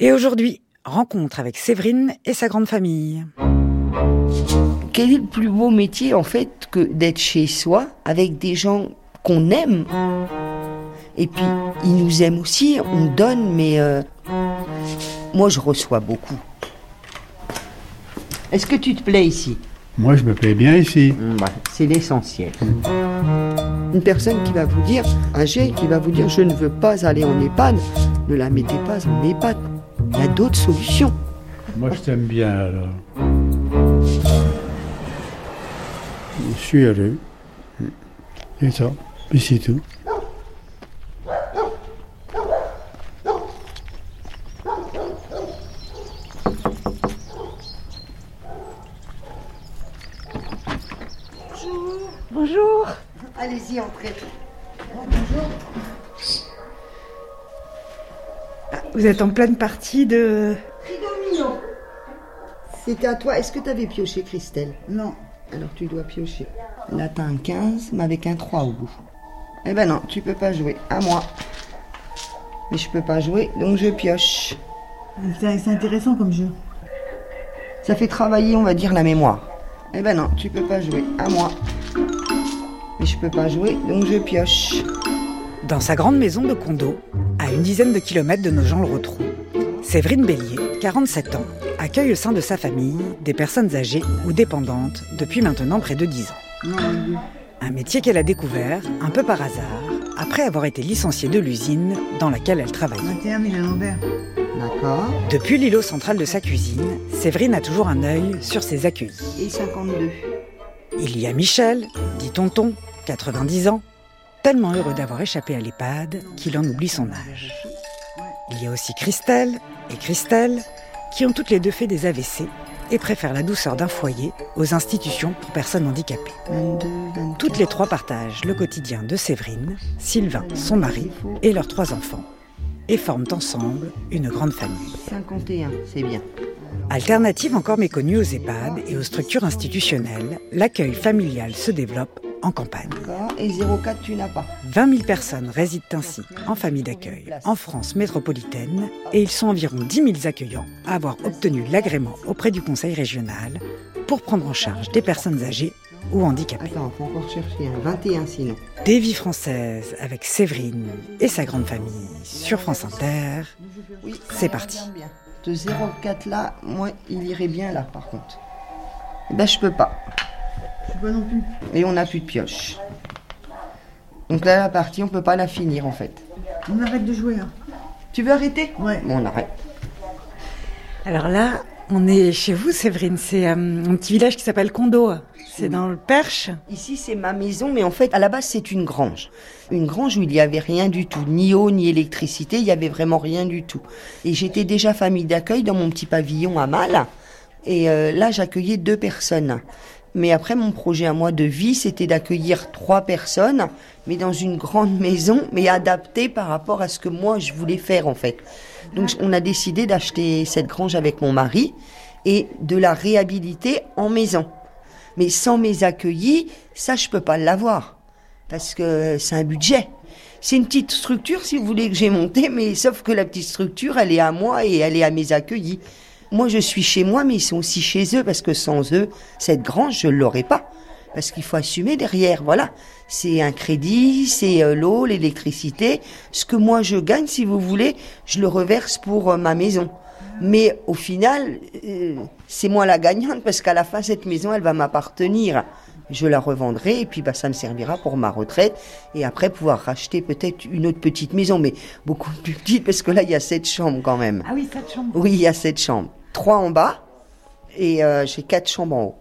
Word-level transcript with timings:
Et 0.00 0.12
aujourd'hui, 0.12 0.60
rencontre 0.84 1.40
avec 1.40 1.56
Séverine 1.56 2.12
et 2.24 2.32
sa 2.32 2.46
grande 2.46 2.68
famille. 2.68 3.24
Quel 4.92 5.12
est 5.12 5.16
le 5.16 5.24
plus 5.24 5.48
beau 5.48 5.70
métier 5.70 6.14
en 6.14 6.22
fait 6.22 6.68
que 6.70 6.78
d'être 6.78 7.18
chez 7.18 7.48
soi 7.48 7.88
avec 8.04 8.38
des 8.38 8.54
gens 8.54 8.90
qu'on 9.24 9.50
aime? 9.50 9.86
Et 11.16 11.26
puis 11.26 11.42
ils 11.82 11.96
nous 11.96 12.22
aiment 12.22 12.38
aussi, 12.38 12.78
on 12.84 13.06
donne, 13.06 13.56
mais 13.56 13.80
euh, 13.80 14.02
moi 15.34 15.48
je 15.48 15.58
reçois 15.58 15.98
beaucoup. 15.98 16.38
Est-ce 18.52 18.66
que 18.66 18.76
tu 18.76 18.94
te 18.94 19.02
plais 19.02 19.26
ici? 19.26 19.58
Moi, 19.98 20.14
je 20.14 20.22
me 20.22 20.32
plais 20.32 20.54
bien 20.54 20.76
ici. 20.76 21.12
Bah, 21.40 21.48
C'est 21.72 21.86
l'essentiel. 21.86 22.52
Une 23.92 24.00
personne 24.00 24.44
qui 24.44 24.52
va 24.52 24.64
vous 24.64 24.80
dire, 24.82 25.04
âgée, 25.34 25.72
qui 25.72 25.88
va 25.88 25.98
vous 25.98 26.12
dire 26.12 26.28
je 26.28 26.42
ne 26.42 26.54
veux 26.54 26.70
pas 26.70 27.04
aller 27.04 27.24
en 27.24 27.40
EHPAD, 27.40 27.76
ne 28.28 28.36
la 28.36 28.48
mettez 28.48 28.76
pas 28.86 29.04
en 29.08 29.28
EHPAD. 29.28 29.56
Il 30.12 30.18
y 30.18 30.22
a 30.22 30.28
d'autres 30.28 30.56
solutions. 30.56 31.12
Moi, 31.76 31.90
je 31.92 32.00
t'aime 32.00 32.26
bien 32.26 32.50
alors. 32.50 32.88
Je 36.38 36.58
suis 36.58 36.82
heureux. 36.82 37.18
Et 38.60 38.70
ça, 38.70 38.90
et 39.32 39.38
c'est 39.38 39.58
tout. 39.58 39.80
Bonjour. 52.30 52.86
Allez-y, 53.38 53.80
entrez. 53.80 54.14
Vous 58.94 59.06
êtes 59.06 59.22
en 59.22 59.30
pleine 59.30 59.56
partie 59.56 60.06
de... 60.06 60.54
C'était 62.84 63.06
à 63.06 63.14
toi. 63.14 63.38
Est-ce 63.38 63.52
que 63.52 63.58
tu 63.58 63.68
avais 63.68 63.86
pioché, 63.86 64.22
Christelle? 64.22 64.72
Non. 64.88 65.14
Alors 65.52 65.68
tu 65.74 65.86
dois 65.86 66.02
piocher. 66.02 66.46
Là, 66.90 67.08
t'as 67.08 67.22
un 67.22 67.36
15, 67.36 67.90
mais 67.92 68.04
avec 68.04 68.26
un 68.26 68.34
3 68.34 68.62
au 68.62 68.72
bout. 68.72 68.90
Eh 69.66 69.74
ben 69.74 69.88
non, 69.88 70.00
tu 70.08 70.22
peux 70.22 70.34
pas 70.34 70.52
jouer. 70.52 70.76
À 70.88 71.00
moi. 71.00 71.22
Mais 72.70 72.78
je 72.78 72.88
peux 72.90 73.02
pas 73.02 73.20
jouer, 73.20 73.50
donc 73.60 73.76
je 73.76 73.90
pioche. 73.90 74.56
C'est 75.40 75.58
c'est 75.58 75.70
intéressant 75.70 76.14
comme 76.14 76.32
jeu. 76.32 76.48
Ça 77.82 77.94
fait 77.94 78.08
travailler, 78.08 78.56
on 78.56 78.62
va 78.62 78.74
dire, 78.74 78.92
la 78.92 79.02
mémoire. 79.02 79.48
Eh 79.94 80.02
ben 80.02 80.16
non, 80.16 80.30
tu 80.36 80.48
peux 80.48 80.62
pas 80.62 80.80
jouer. 80.80 81.04
À 81.18 81.28
moi. 81.28 81.50
Mais 83.00 83.06
je 83.06 83.18
peux 83.18 83.30
pas 83.30 83.48
jouer, 83.48 83.76
donc 83.88 84.06
je 84.06 84.18
pioche. 84.18 84.82
Dans 85.64 85.80
sa 85.80 85.94
grande 85.94 86.16
maison 86.16 86.42
de 86.42 86.54
condo, 86.54 86.98
à 87.48 87.52
une 87.52 87.62
dizaine 87.62 87.94
de 87.94 87.98
kilomètres 87.98 88.42
de 88.42 88.50
nos 88.50 88.64
gens 88.64 88.80
le 88.80 88.86
retrouvent, 88.86 89.32
Séverine 89.82 90.26
Bélier, 90.26 90.58
47 90.82 91.34
ans, 91.34 91.46
accueille 91.78 92.12
au 92.12 92.14
sein 92.14 92.32
de 92.32 92.42
sa 92.42 92.58
famille 92.58 92.98
des 93.22 93.32
personnes 93.32 93.74
âgées 93.74 94.02
ou 94.26 94.34
dépendantes 94.34 95.02
depuis 95.18 95.40
maintenant 95.40 95.80
près 95.80 95.94
de 95.94 96.04
10 96.04 96.30
ans. 96.30 96.68
Un 97.62 97.70
métier 97.70 98.02
qu'elle 98.02 98.18
a 98.18 98.22
découvert, 98.22 98.82
un 99.00 99.08
peu 99.08 99.22
par 99.22 99.40
hasard, 99.40 99.64
après 100.18 100.42
avoir 100.42 100.66
été 100.66 100.82
licenciée 100.82 101.30
de 101.30 101.38
l'usine 101.38 101.96
dans 102.20 102.28
laquelle 102.28 102.60
elle 102.60 102.70
travaillait. 102.70 103.02
21 103.02 103.42
000 103.42 103.54
à 103.54 103.58
l'envers. 103.60 103.98
D'accord. 104.60 105.08
Depuis 105.30 105.56
l'îlot 105.56 105.82
central 105.82 106.18
de 106.18 106.26
sa 106.26 106.42
cuisine, 106.42 106.98
Séverine 107.14 107.54
a 107.54 107.62
toujours 107.62 107.88
un 107.88 108.02
œil 108.02 108.36
sur 108.42 108.62
ses 108.62 108.84
accueillis. 108.84 109.12
Et 109.40 109.48
52. 109.48 110.10
Il 111.00 111.18
y 111.18 111.26
a 111.26 111.32
Michel, 111.32 111.86
dit 112.18 112.30
tonton, 112.30 112.74
90 113.06 113.68
ans, 113.68 113.80
tellement 114.42 114.72
heureux 114.72 114.94
d'avoir 114.94 115.20
échappé 115.20 115.54
à 115.54 115.60
l'EHPAD 115.60 116.22
qu'il 116.36 116.56
en 116.58 116.64
oublie 116.64 116.88
son 116.88 117.08
âge. 117.10 117.52
Il 118.50 118.62
y 118.62 118.66
a 118.66 118.70
aussi 118.70 118.94
Christelle 118.94 119.58
et 119.90 119.96
Christelle, 119.96 120.62
qui 121.14 121.26
ont 121.26 121.32
toutes 121.32 121.50
les 121.50 121.60
deux 121.60 121.70
fait 121.70 121.86
des 121.86 122.06
AVC 122.06 122.44
et 122.90 122.98
préfèrent 122.98 123.34
la 123.34 123.42
douceur 123.42 123.76
d'un 123.76 123.88
foyer 123.88 124.32
aux 124.56 124.74
institutions 124.74 125.34
pour 125.40 125.50
personnes 125.50 125.86
handicapées. 125.86 126.32
22, 126.50 126.88
24. 126.88 127.38
Toutes 127.38 127.58
les 127.58 127.66
trois 127.66 127.86
partagent 127.86 128.44
le 128.44 128.54
quotidien 128.54 129.02
de 129.02 129.16
Séverine, 129.16 129.76
Sylvain, 129.98 130.44
son 130.54 130.76
mari, 130.76 131.10
et 131.42 131.52
leurs 131.52 131.68
trois 131.68 131.92
enfants, 131.92 132.24
et 132.88 132.96
forment 132.96 133.26
ensemble 133.32 133.92
une 134.10 134.28
grande 134.28 134.52
famille. 134.52 134.94
51, 135.08 135.70
c'est 135.92 136.02
bien. 136.02 136.22
Alternative 136.90 137.54
encore 137.54 137.78
méconnue 137.78 138.16
aux 138.16 138.22
EHPAD 138.22 138.82
et 138.86 138.96
aux 138.96 139.02
structures 139.02 139.44
institutionnelles, 139.44 140.38
l'accueil 140.52 140.94
familial 140.94 141.54
se 141.54 141.70
développe 141.70 142.20
en 142.42 142.50
campagne. 142.52 142.90
Et 143.38 143.50
04, 143.50 144.00
tu 144.02 144.14
n'as 144.14 144.28
pas. 144.28 144.44
20 144.64 144.90
000 144.90 145.02
personnes 145.04 145.50
résident 145.50 145.84
ainsi 145.94 146.22
en 146.46 146.54
famille 146.54 146.82
d'accueil 146.82 147.24
en 147.44 147.54
France 147.54 147.96
métropolitaine 147.96 148.88
et 149.12 149.22
ils 149.22 149.30
sont 149.30 149.48
environ 149.48 149.76
10 149.76 149.96
000 149.96 150.08
accueillants 150.24 150.66
à 150.86 150.94
avoir 150.94 151.16
obtenu 151.24 151.64
l'agrément 151.70 152.14
auprès 152.26 152.50
du 152.50 152.62
Conseil 152.62 152.94
régional 152.94 153.58
pour 154.06 154.22
prendre 154.22 154.46
en 154.46 154.52
charge 154.52 154.90
des 154.92 155.02
personnes 155.02 155.42
âgées 155.44 155.72
ou 156.12 156.22
handicapées. 156.24 156.70
Attends, 156.72 156.92
faut 156.96 157.04
encore 157.04 157.28
chercher 157.28 157.68
un 157.68 157.78
21 157.80 158.26
sinon. 158.26 158.56
Des 158.84 158.98
vies 158.98 159.14
françaises 159.14 159.94
avec 160.00 160.24
Séverine 160.24 160.86
et 161.20 161.28
sa 161.28 161.44
grande 161.44 161.66
famille 161.66 162.08
sur 162.22 162.60
France 162.60 162.84
Inter. 162.84 163.42
Oui, 164.04 164.20
C'est 164.30 164.48
parti. 164.48 164.78
De 165.44 165.54
04 166.02 166.26
là, 166.26 166.54
moi, 166.62 166.90
il 167.08 167.24
irait 167.24 167.48
bien 167.48 167.72
là, 167.72 167.82
par 167.82 168.08
contre. 168.08 168.38
Ben, 169.30 169.46
je 169.46 169.58
peux 169.58 169.70
pas. 169.70 169.92
Non 171.02 171.22
plus. 171.22 171.42
Et 171.74 171.84
on 171.84 171.92
n'a 171.92 172.06
plus 172.06 172.20
de 172.20 172.26
pioche. 172.26 172.78
Donc 174.28 174.44
là, 174.44 174.58
la 174.58 174.68
partie, 174.68 175.02
on 175.02 175.08
peut 175.08 175.22
pas 175.22 175.36
la 175.36 175.46
finir, 175.46 175.86
en 175.86 175.92
fait. 175.92 176.12
On 176.70 176.82
arrête 176.82 177.04
de 177.04 177.12
jouer. 177.12 177.36
Hein. 177.40 177.48
Tu 178.12 178.22
veux 178.22 178.32
arrêter? 178.32 178.72
Ouais. 178.78 179.00
Bon, 179.04 179.18
on 179.22 179.24
arrête. 179.24 179.48
Alors 181.06 181.28
là, 181.28 181.62
on 181.90 182.06
est 182.06 182.32
chez 182.32 182.52
vous, 182.52 182.70
Séverine. 182.70 183.16
C'est 183.16 183.46
euh, 183.46 183.52
un 183.54 183.96
petit 183.96 184.12
village 184.12 184.36
qui 184.36 184.42
s'appelle 184.42 184.72
Condo. 184.72 185.12
C'est 185.48 185.70
dans 185.70 185.88
le 185.88 185.96
Perche. 185.96 186.50
Ici, 186.70 186.96
c'est 186.96 187.14
ma 187.14 187.32
maison, 187.32 187.72
mais 187.72 187.82
en 187.82 187.90
fait, 187.90 188.12
à 188.12 188.18
la 188.18 188.28
base, 188.28 188.44
c'est 188.44 188.70
une 188.70 188.84
grange. 188.84 189.30
Une 189.70 189.86
grange 189.86 190.18
où 190.18 190.22
il 190.22 190.28
n'y 190.28 190.40
avait 190.40 190.58
rien 190.58 190.88
du 190.88 191.06
tout, 191.06 191.24
ni 191.26 191.54
eau, 191.54 191.70
ni 191.70 191.88
électricité, 191.88 192.58
il 192.58 192.64
n'y 192.64 192.70
avait 192.70 192.88
vraiment 192.88 193.18
rien 193.18 193.46
du 193.46 193.62
tout. 193.62 193.80
Et 194.24 194.34
j'étais 194.34 194.64
déjà 194.64 194.92
famille 194.92 195.24
d'accueil 195.24 195.62
dans 195.62 195.74
mon 195.74 195.88
petit 195.90 196.06
pavillon 196.06 196.58
à 196.58 196.66
Mal. 196.66 197.06
Et 197.64 197.88
euh, 197.88 198.12
là, 198.12 198.30
j'accueillais 198.30 198.76
deux 198.76 198.96
personnes. 198.96 199.60
Mais 200.18 200.32
après, 200.32 200.56
mon 200.56 200.72
projet 200.72 201.06
à 201.06 201.12
moi 201.12 201.30
de 201.30 201.44
vie, 201.44 201.76
c'était 201.76 202.08
d'accueillir 202.08 202.72
trois 202.72 203.02
personnes, 203.02 203.68
mais 204.08 204.16
dans 204.16 204.32
une 204.32 204.56
grande 204.56 204.98
maison, 205.00 205.42
mais 205.52 205.68
adaptée 205.68 206.28
par 206.28 206.48
rapport 206.48 206.82
à 206.82 206.88
ce 206.88 206.98
que 206.98 207.08
moi, 207.08 207.38
je 207.38 207.52
voulais 207.52 207.78
faire, 207.78 208.08
en 208.08 208.14
fait. 208.14 208.38
Donc, 208.96 209.10
on 209.20 209.32
a 209.32 209.38
décidé 209.38 209.86
d'acheter 209.86 210.44
cette 210.44 210.66
grange 210.66 210.96
avec 210.96 211.22
mon 211.22 211.32
mari 211.32 211.72
et 212.24 212.48
de 212.60 212.76
la 212.76 212.94
réhabiliter 212.94 213.82
en 213.96 214.08
maison. 214.08 214.46
Mais 215.16 215.28
sans 215.28 215.56
mes 215.56 215.84
accueillis, 215.84 216.48
ça, 216.74 216.96
je 216.96 217.08
peux 217.08 217.20
pas 217.20 217.38
l'avoir. 217.38 217.96
Parce 218.48 218.74
que 218.74 219.18
c'est 219.18 219.36
un 219.36 219.44
budget. 219.44 219.88
C'est 220.40 220.56
une 220.56 220.66
petite 220.66 220.90
structure, 220.90 221.44
si 221.44 221.58
vous 221.58 221.64
voulez, 221.64 221.88
que 221.88 221.94
j'ai 221.94 222.10
montée, 222.10 222.48
mais 222.48 222.74
sauf 222.74 223.02
que 223.02 223.12
la 223.12 223.24
petite 223.24 223.44
structure, 223.44 223.98
elle 223.98 224.10
est 224.10 224.20
à 224.20 224.32
moi 224.32 224.64
et 224.64 224.78
elle 224.78 224.96
est 224.96 225.04
à 225.04 225.10
mes 225.12 225.32
accueillis. 225.32 225.78
Moi, 226.30 226.48
je 226.48 226.58
suis 226.58 226.82
chez 226.82 227.04
moi, 227.04 227.24
mais 227.24 227.36
ils 227.36 227.40
sont 227.40 227.56
aussi 227.56 227.80
chez 227.80 228.16
eux, 228.16 228.24
parce 228.24 228.42
que 228.42 228.52
sans 228.54 228.92
eux, 228.92 229.08
cette 229.38 229.62
grange, 229.62 230.00
je 230.00 230.08
l'aurais 230.08 230.42
pas. 230.42 230.70
Parce 231.14 231.30
qu'il 231.30 231.42
faut 231.42 231.56
assumer 231.56 231.96
derrière, 231.96 232.42
voilà. 232.42 232.70
C'est 233.08 233.40
un 233.40 233.52
crédit, 233.52 234.26
c'est 234.26 234.62
euh, 234.62 234.74
l'eau, 234.74 235.06
l'électricité. 235.06 236.00
Ce 236.32 236.44
que 236.44 236.56
moi 236.56 236.82
je 236.82 236.98
gagne, 236.98 237.26
si 237.26 237.44
vous 237.46 237.58
voulez, 237.58 237.96
je 238.26 238.40
le 238.40 238.48
reverse 238.48 238.98
pour 238.98 239.30
euh, 239.30 239.36
ma 239.38 239.54
maison. 239.54 239.88
Mais 240.40 240.78
au 240.86 240.94
final, 240.94 241.58
euh, 241.84 242.16
c'est 242.46 242.68
moi 242.68 242.86
la 242.86 242.98
gagnante 242.98 243.42
parce 243.42 243.62
qu'à 243.62 243.74
la 243.74 243.84
fin, 243.84 244.02
cette 244.02 244.26
maison, 244.26 244.52
elle 244.52 244.62
va 244.62 244.74
m'appartenir. 244.74 245.64
Je 246.10 246.26
la 246.26 246.40
revendrai 246.40 247.00
et 247.00 247.06
puis 247.06 247.22
bah, 247.22 247.34
ça 247.34 247.48
me 247.48 247.52
servira 247.52 247.98
pour 247.98 248.16
ma 248.16 248.30
retraite 248.30 248.74
et 249.14 249.24
après 249.24 249.50
pouvoir 249.50 249.80
racheter 249.80 250.22
peut-être 250.22 250.64
une 250.64 250.86
autre 250.86 251.00
petite 251.00 251.34
maison, 251.34 251.58
mais 251.58 251.74
beaucoup 252.06 252.30
plus 252.42 252.54
petite 252.54 252.84
parce 252.84 253.02
que 253.02 253.10
là, 253.10 253.22
il 253.22 253.30
y 253.30 253.34
a 253.34 253.40
sept 253.40 253.66
chambres 253.66 254.00
quand 254.02 254.16
même. 254.16 254.42
Ah 254.46 254.52
oui, 254.54 254.68
cette 254.72 254.90
chambre. 254.90 255.10
Oui, 255.14 255.32
il 255.32 255.40
y 255.40 255.46
a 255.46 255.52
sept 255.52 255.78
chambres. 255.78 256.10
Trois 256.38 256.58
en 256.58 256.70
bas 256.70 257.00
et 257.76 258.04
euh, 258.04 258.24
j'ai 258.24 258.44
quatre 258.44 258.68
chambres 258.68 258.94
en 258.96 259.02
haut. 259.06 259.14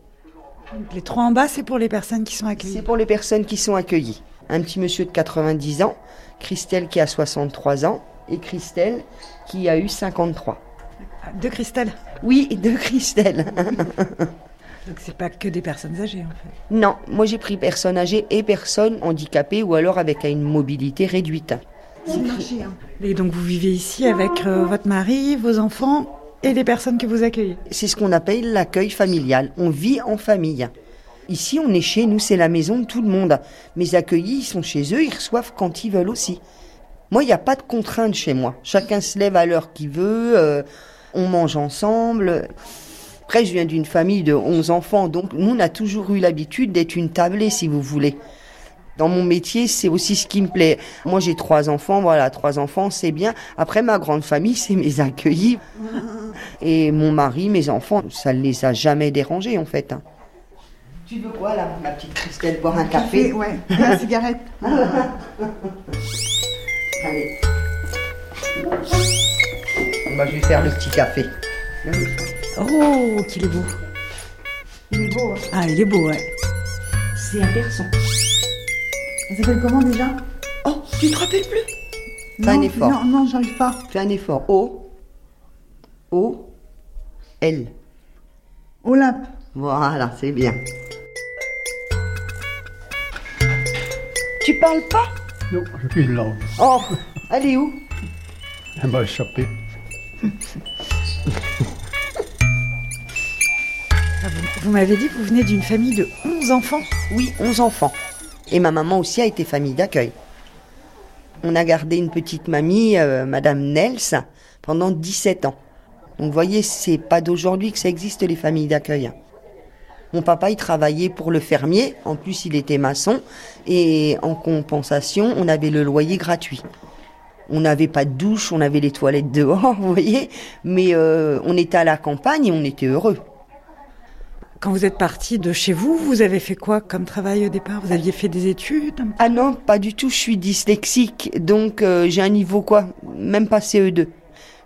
Les 0.93 1.01
trois 1.01 1.23
en 1.23 1.31
bas, 1.31 1.47
c'est 1.47 1.63
pour 1.63 1.79
les 1.79 1.89
personnes 1.89 2.23
qui 2.23 2.35
sont 2.35 2.45
C'est 2.45 2.51
accueillies. 2.51 2.81
pour 2.83 2.95
les 2.95 3.07
personnes 3.07 3.43
qui 3.43 3.57
sont 3.57 3.73
accueillies. 3.73 4.21
Un 4.49 4.61
petit 4.61 4.79
monsieur 4.79 5.03
de 5.03 5.09
90 5.09 5.81
ans, 5.81 5.95
Christelle 6.39 6.87
qui 6.87 6.99
a 6.99 7.07
63 7.07 7.87
ans 7.87 8.03
et 8.29 8.37
Christelle 8.37 9.01
qui 9.47 9.67
a 9.67 9.79
eu 9.79 9.87
53. 9.87 10.61
De 11.41 11.49
Christelle. 11.49 11.91
Oui, 12.21 12.47
de 12.55 12.77
Christelle. 12.77 13.51
Donc 14.87 14.97
c'est 14.99 15.17
pas 15.17 15.31
que 15.31 15.47
des 15.47 15.63
personnes 15.63 15.99
âgées 15.99 16.23
en 16.23 16.29
fait. 16.29 16.75
non, 16.75 16.97
moi 17.07 17.25
j'ai 17.25 17.39
pris 17.39 17.57
personnes 17.57 17.97
âgées 17.97 18.27
et 18.29 18.43
personnes 18.43 18.99
handicapées 19.01 19.63
ou 19.63 19.73
alors 19.73 19.97
avec 19.97 20.23
une 20.23 20.43
mobilité 20.43 21.07
réduite. 21.07 21.55
C'est 22.05 22.19
marché. 22.19 22.61
Hein. 22.63 22.73
Et 23.01 23.15
donc 23.15 23.31
vous 23.31 23.43
vivez 23.43 23.71
ici 23.71 24.05
avec 24.05 24.45
euh, 24.45 24.65
votre 24.65 24.87
mari, 24.87 25.35
vos 25.35 25.57
enfants 25.57 26.16
et 26.43 26.53
les 26.53 26.63
personnes 26.63 26.97
que 26.97 27.07
vous 27.07 27.23
accueillez. 27.23 27.57
C'est 27.71 27.87
ce 27.87 27.95
qu'on 27.95 28.11
appelle 28.11 28.53
l'accueil 28.53 28.89
familial. 28.89 29.51
On 29.57 29.69
vit 29.69 30.01
en 30.01 30.17
famille. 30.17 30.67
Ici, 31.29 31.59
on 31.59 31.73
est 31.73 31.81
chez 31.81 32.05
nous, 32.05 32.19
c'est 32.19 32.37
la 32.37 32.47
maison 32.47 32.79
de 32.79 32.85
tout 32.85 33.01
le 33.01 33.09
monde. 33.09 33.39
Mes 33.75 33.95
accueillis, 33.95 34.39
ils 34.39 34.43
sont 34.43 34.61
chez 34.61 34.93
eux, 34.93 35.03
ils 35.03 35.13
reçoivent 35.13 35.53
quand 35.55 35.83
ils 35.83 35.91
veulent 35.91 36.09
aussi. 36.09 36.39
Moi, 37.11 37.23
il 37.23 37.27
n'y 37.27 37.33
a 37.33 37.37
pas 37.37 37.55
de 37.55 37.61
contrainte 37.61 38.13
chez 38.13 38.33
moi. 38.33 38.55
Chacun 38.63 39.01
se 39.01 39.19
lève 39.19 39.35
à 39.35 39.45
l'heure 39.45 39.73
qu'il 39.73 39.89
veut, 39.89 40.37
euh, 40.37 40.63
on 41.13 41.27
mange 41.27 41.57
ensemble. 41.57 42.47
Après, 43.23 43.43
je 43.43 43.51
viens 43.51 43.65
d'une 43.65 43.85
famille 43.85 44.23
de 44.23 44.33
11 44.33 44.71
enfants, 44.71 45.09
donc 45.09 45.33
nous, 45.33 45.49
on 45.49 45.59
a 45.59 45.67
toujours 45.67 46.11
eu 46.11 46.19
l'habitude 46.19 46.71
d'être 46.71 46.95
une 46.95 47.09
tablée, 47.09 47.49
si 47.49 47.67
vous 47.67 47.81
voulez. 47.81 48.15
Dans 48.97 49.07
mon 49.07 49.23
métier, 49.23 49.67
c'est 49.67 49.87
aussi 49.89 50.15
ce 50.15 50.27
qui 50.27 50.41
me 50.41 50.47
plaît. 50.47 50.77
Moi, 51.05 51.19
j'ai 51.19 51.35
trois 51.35 51.69
enfants, 51.69 52.01
voilà, 52.01 52.29
trois 52.29 52.57
enfants, 52.59 52.89
c'est 52.89 53.11
bien. 53.11 53.33
Après, 53.57 53.81
ma 53.81 53.99
grande 53.99 54.23
famille, 54.23 54.55
c'est 54.55 54.75
mes 54.75 54.99
accueillis. 54.99 55.59
Et 56.61 56.91
mon 56.91 57.11
mari, 57.11 57.49
mes 57.49 57.69
enfants, 57.69 58.03
ça 58.09 58.33
ne 58.33 58.41
les 58.41 58.65
a 58.65 58.73
jamais 58.73 59.11
dérangés, 59.11 59.57
en 59.57 59.65
fait. 59.65 59.91
hein. 59.93 60.01
Tu 61.07 61.19
veux 61.19 61.29
quoi, 61.29 61.55
là, 61.55 61.67
ma 61.81 61.91
petite 61.91 62.13
Christelle, 62.13 62.59
boire 62.61 62.77
un 62.77 62.83
café 62.85 63.31
Ouais, 63.31 63.57
la 63.69 63.97
cigarette. 63.97 64.39
Allez. 67.05 67.37
Bah, 70.17 70.25
je 70.25 70.31
vais 70.35 70.41
faire 70.41 70.63
le 70.63 70.71
petit 70.71 70.89
café. 70.89 71.23
Oh, 72.59 73.21
qu'il 73.29 73.45
est 73.45 73.47
beau. 73.47 73.63
Il 74.91 75.01
est 75.03 75.13
beau. 75.15 75.31
hein. 75.33 75.39
Ah, 75.53 75.65
il 75.67 75.79
est 75.79 75.85
beau, 75.85 76.07
ouais. 76.09 76.19
C'est 77.15 77.41
un 77.41 77.51
garçon. 77.53 77.83
Elle 79.29 79.37
s'appelle 79.37 79.61
comment 79.61 79.81
déjà 79.81 80.07
Oh, 80.65 80.81
tu 80.99 81.09
te 81.11 81.17
rappelles 81.17 81.41
plus 81.47 82.43
Fais 82.43 82.49
un 82.49 82.55
Non, 82.57 82.61
effort. 82.61 82.89
Non, 82.91 83.03
non, 83.05 83.27
j'arrive 83.27 83.57
pas. 83.57 83.73
Fais 83.89 83.99
un 83.99 84.09
effort. 84.09 84.45
O. 84.47 84.91
O. 86.11 86.49
L. 87.41 87.67
Olympe. 88.83 89.25
Voilà, 89.55 90.13
c'est 90.19 90.31
bien. 90.31 90.53
Tu 94.45 94.53
parles 94.59 94.83
pas 94.89 95.05
Non, 95.51 95.63
j'ai 95.81 95.87
plus 95.89 96.05
de 96.05 96.13
langue. 96.13 96.35
Oh, 96.61 96.81
elle 97.31 97.45
est 97.47 97.57
où 97.57 97.73
Elle 98.81 98.89
m'a 98.91 99.01
échappé. 99.01 99.47
Vous 100.23 100.29
vous 104.63 104.71
m'avez 104.71 104.95
dit 104.97 105.07
que 105.07 105.13
vous 105.15 105.23
venez 105.25 105.43
d'une 105.43 105.61
famille 105.61 105.95
de 105.95 106.07
11 106.25 106.51
enfants. 106.51 106.81
Oui, 107.11 107.33
11 107.39 107.59
enfants. 107.61 107.93
Et 108.51 108.59
ma 108.59 108.71
maman 108.71 108.99
aussi 108.99 109.21
a 109.21 109.25
été 109.25 109.43
famille 109.43 109.73
d'accueil. 109.73 110.11
On 111.43 111.55
a 111.55 111.63
gardé 111.63 111.97
une 111.97 112.09
petite 112.09 112.47
mamie, 112.47 112.97
euh, 112.97 113.25
Madame 113.25 113.59
Nels, 113.59 114.23
pendant 114.61 114.91
17 114.91 115.45
ans. 115.45 115.55
Donc 116.17 116.27
vous 116.27 116.33
voyez, 116.33 116.61
c'est 116.61 116.97
pas 116.97 117.21
d'aujourd'hui 117.21 117.71
que 117.71 117.79
ça 117.79 117.89
existe 117.89 118.23
les 118.23 118.35
familles 118.35 118.67
d'accueil. 118.67 119.11
Mon 120.13 120.21
papa, 120.21 120.49
il 120.49 120.55
travaillait 120.55 121.09
pour 121.09 121.31
le 121.31 121.39
fermier, 121.39 121.95
en 122.05 122.15
plus 122.15 122.45
il 122.45 122.55
était 122.55 122.77
maçon, 122.77 123.21
et 123.67 124.17
en 124.21 124.35
compensation, 124.35 125.33
on 125.37 125.47
avait 125.47 125.69
le 125.69 125.83
loyer 125.83 126.17
gratuit. 126.17 126.63
On 127.49 127.59
n'avait 127.59 127.87
pas 127.87 128.05
de 128.05 128.11
douche, 128.11 128.51
on 128.51 128.61
avait 128.61 128.79
les 128.79 128.91
toilettes 128.91 129.31
dehors, 129.31 129.75
vous 129.79 129.93
voyez, 129.93 130.29
mais 130.63 130.93
euh, 130.93 131.39
on 131.43 131.57
était 131.57 131.77
à 131.77 131.83
la 131.83 131.97
campagne 131.97 132.47
et 132.47 132.51
on 132.51 132.63
était 132.63 132.87
heureux. 132.87 133.17
Quand 134.59 134.71
vous 134.71 134.85
êtes 134.85 134.97
parti 134.97 135.37
de 135.37 135.53
chez 135.53 135.71
vous, 135.71 135.97
vous 135.97 136.23
avez 136.23 136.39
fait 136.39 136.55
quoi 136.55 136.81
comme 136.81 137.05
travail 137.05 137.45
au 137.45 137.49
départ? 137.49 137.79
Vous 137.83 137.91
aviez 137.91 138.11
fait 138.11 138.27
des 138.27 138.47
études? 138.47 139.05
Ah 139.19 139.29
non, 139.29 139.53
pas 139.53 139.77
du 139.77 139.93
tout, 139.93 140.09
je 140.09 140.15
suis 140.15 140.37
dyslexique, 140.37 141.31
donc 141.39 141.83
euh, 141.83 142.07
j'ai 142.09 142.23
un 142.23 142.29
niveau 142.29 142.63
quoi? 142.63 142.87
Même 143.15 143.47
pas 143.47 143.59
CE2. 143.59 144.07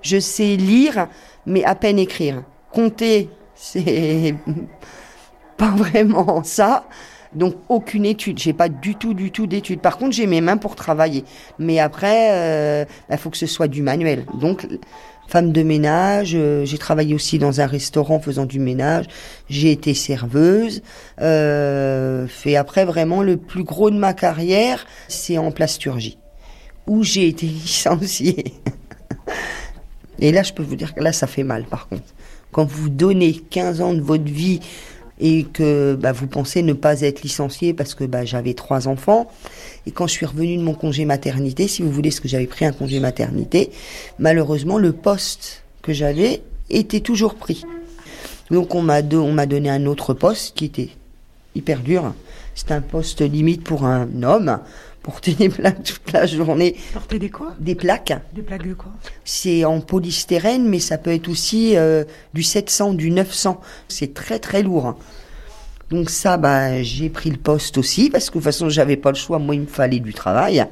Je 0.02 0.20
sais 0.20 0.56
lire, 0.56 1.10
mais 1.46 1.66
à 1.66 1.76
peine 1.76 2.00
écrire. 2.00 2.44
Compter, 2.72 3.30
c'est 3.56 4.36
pas 5.58 5.72
vraiment 5.72 6.42
ça. 6.44 6.86
Donc 7.34 7.56
aucune 7.68 8.06
étude, 8.06 8.40
j'ai 8.40 8.54
pas 8.54 8.70
du 8.70 8.96
tout, 8.96 9.14
du 9.14 9.32
tout 9.32 9.48
d'études. 9.48 9.82
Par 9.82 9.98
contre, 9.98 10.12
j'ai 10.12 10.28
mes 10.28 10.42
mains 10.42 10.58
pour 10.58 10.76
travailler. 10.76 11.26
Mais 11.60 11.80
après, 11.80 12.86
il 13.10 13.18
faut 13.18 13.30
que 13.30 13.38
ce 13.38 13.46
soit 13.46 13.70
du 13.70 13.82
manuel. 13.82 14.26
Donc 14.34 14.68
femme 15.32 15.54
de 15.54 15.64
ménage, 15.64 16.34
euh, 16.36 16.66
j'ai 16.66 16.78
travaillé 16.78 17.16
aussi 17.16 17.40
dans 17.40 17.62
un 17.62 17.66
restaurant 17.66 18.20
faisant 18.20 18.46
du 18.46 18.60
ménage. 18.60 19.06
J'ai 19.50 19.72
été 19.72 19.94
serveuse. 19.94 20.82
Euh, 21.22 22.28
fait 22.28 22.58
après 22.58 22.84
vraiment 22.84 23.24
le 23.24 23.38
plus 23.38 23.64
gros 23.64 23.90
de 23.90 23.96
ma 23.96 24.14
carrière, 24.14 24.86
c'est 25.08 25.38
en 25.38 25.52
plasturgie, 25.52 26.18
où 26.86 27.04
j'ai 27.04 27.30
été 27.30 27.46
licenciée. 27.48 28.56
Et 30.20 30.34
là, 30.34 30.44
je 30.44 30.52
peux 30.52 30.64
vous 30.64 30.76
dire 30.76 30.94
que 30.94 31.00
là, 31.00 31.14
ça 31.14 31.28
fait 31.28 31.44
mal, 31.44 31.64
par 31.64 31.88
contre. 31.88 32.14
Quand 32.52 32.66
vous 32.66 32.90
donnez 32.90 33.34
15 33.34 33.80
ans 33.80 33.94
de 33.94 34.02
votre 34.02 34.30
vie 34.30 34.60
et 35.22 35.44
que 35.44 35.96
bah, 35.96 36.12
vous 36.12 36.28
pensez 36.28 36.64
ne 36.64 36.74
pas 36.74 37.00
être 37.02 37.22
licencié 37.22 37.74
parce 37.74 37.94
que 37.96 38.04
bah, 38.04 38.26
j'avais 38.26 38.56
trois 38.56 38.88
enfants, 38.88 39.32
et 39.86 39.92
quand 39.92 40.08
je 40.08 40.14
suis 40.14 40.26
revenue 40.26 40.58
de 40.58 40.64
mon 40.64 40.74
congé 40.74 41.06
maternité, 41.06 41.68
si 41.68 41.84
vous 41.84 41.92
voulez, 41.92 42.12
ce 42.12 42.20
que 42.20 42.28
j'avais 42.28 42.48
pris 42.48 42.66
un 42.66 42.72
congé 42.74 43.00
maternité, 43.00 43.72
malheureusement, 44.20 44.78
le 44.80 44.92
poste 44.92 45.64
que 45.84 45.94
j'avais 45.94 46.42
était 46.70 47.00
toujours 47.00 47.36
pris. 47.36 47.64
Donc 48.50 48.76
on 48.76 48.82
m'a 48.82 49.02
do- 49.02 49.24
on 49.24 49.32
m'a 49.32 49.46
donné 49.46 49.70
un 49.70 49.86
autre 49.86 50.14
poste 50.14 50.56
qui 50.58 50.66
était 50.66 50.90
hyper 51.56 51.80
dur. 51.80 52.14
C'était 52.56 52.74
un 52.74 52.82
poste 52.82 53.22
limite 53.22 53.64
pour 53.64 53.86
un 53.86 54.08
homme, 54.24 54.60
porter 55.04 55.34
des 55.34 55.50
plaques 55.50 55.84
toute 55.84 56.12
la 56.12 56.26
journée. 56.26 56.76
Porter 56.94 57.20
des 57.20 57.30
quoi? 57.30 57.56
Des 57.60 57.76
plaques, 57.76 58.14
Des 58.34 58.42
plaques 58.42 58.68
de 58.68 58.74
quoi? 58.74 58.92
C'est 59.26 59.66
en 59.66 59.82
polystyrène, 59.82 60.68
mais 60.68 60.80
ça 60.80 60.98
peut 60.98 61.14
être 61.14 61.30
aussi 61.30 61.76
euh, 61.78 62.04
du 62.34 62.44
700, 62.44 62.94
du 62.94 63.12
900. 63.12 63.60
C'est 63.88 64.14
très 64.14 64.40
très 64.40 64.64
lourd. 64.64 64.98
Donc 65.90 66.10
ça, 66.10 66.38
bah, 66.38 66.82
j'ai 66.84 67.10
pris 67.10 67.30
le 67.30 67.38
poste 67.38 67.78
aussi, 67.78 68.10
parce 68.10 68.30
que 68.30 68.36
de 68.36 68.40
toute 68.40 68.44
façon, 68.46 68.70
j'avais 68.70 68.98
pas 68.98 69.10
le 69.10 69.18
choix. 69.18 69.40
Moi, 69.40 69.56
il 69.56 69.62
me 69.62 69.68
fallait 69.68 70.00
du 70.00 70.14
travail. 70.14 70.66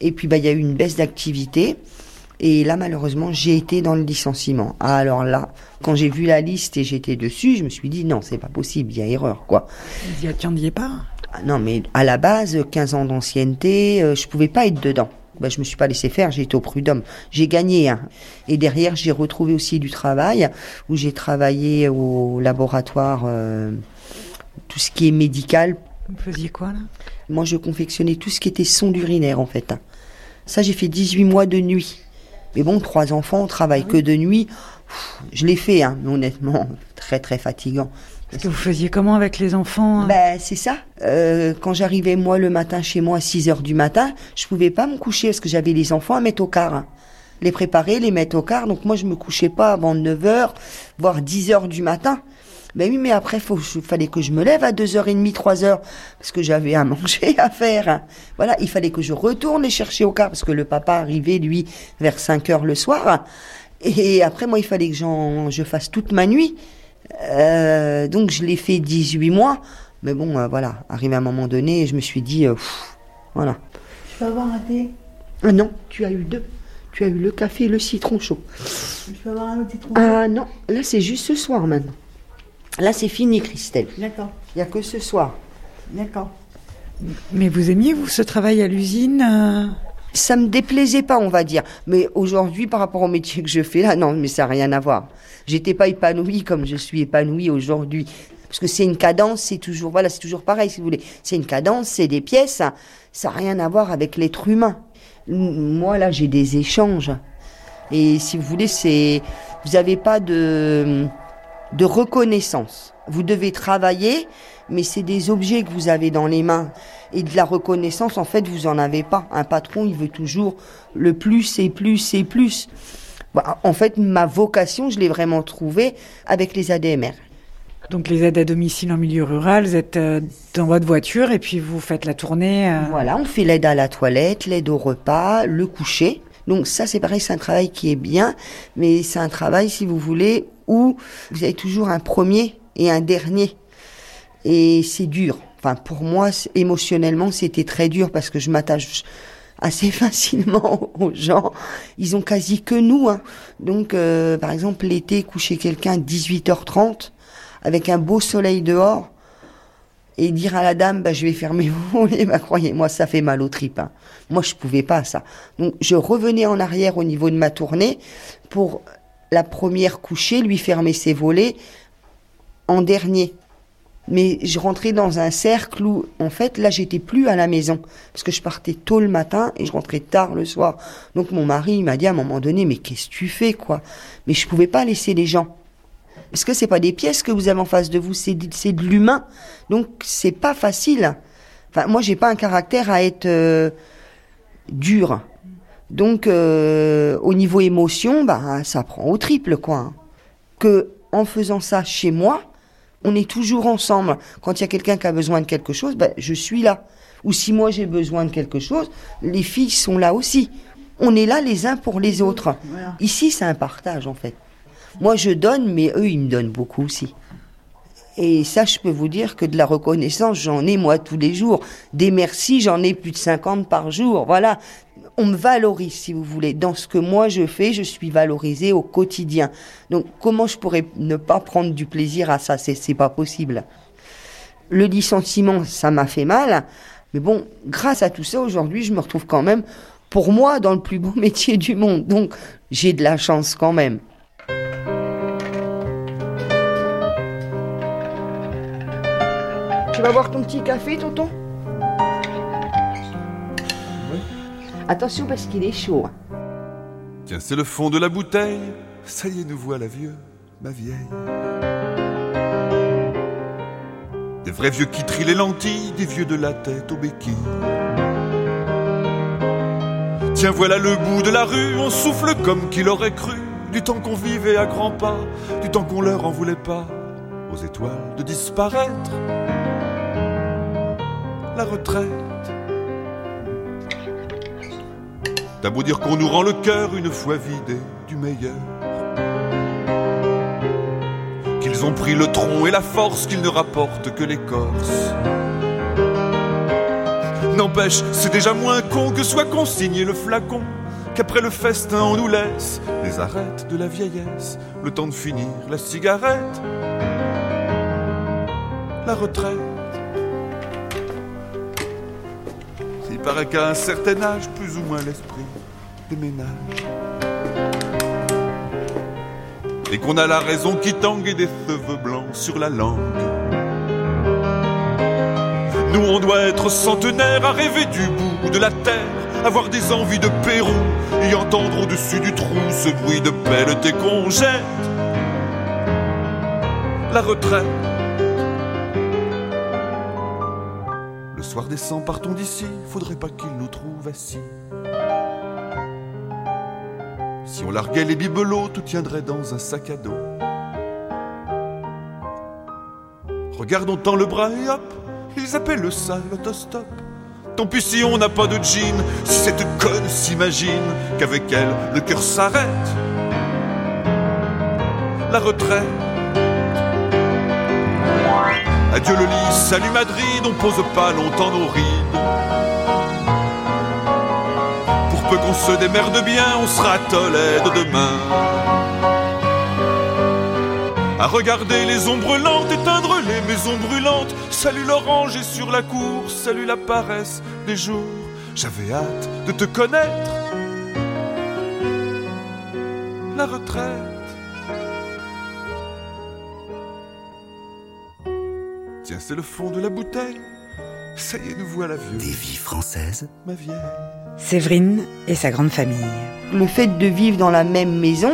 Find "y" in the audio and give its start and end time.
0.44-0.48, 8.98-9.02, 10.26-10.28, 204.62-204.64, 259.28-259.40, 401.36-401.50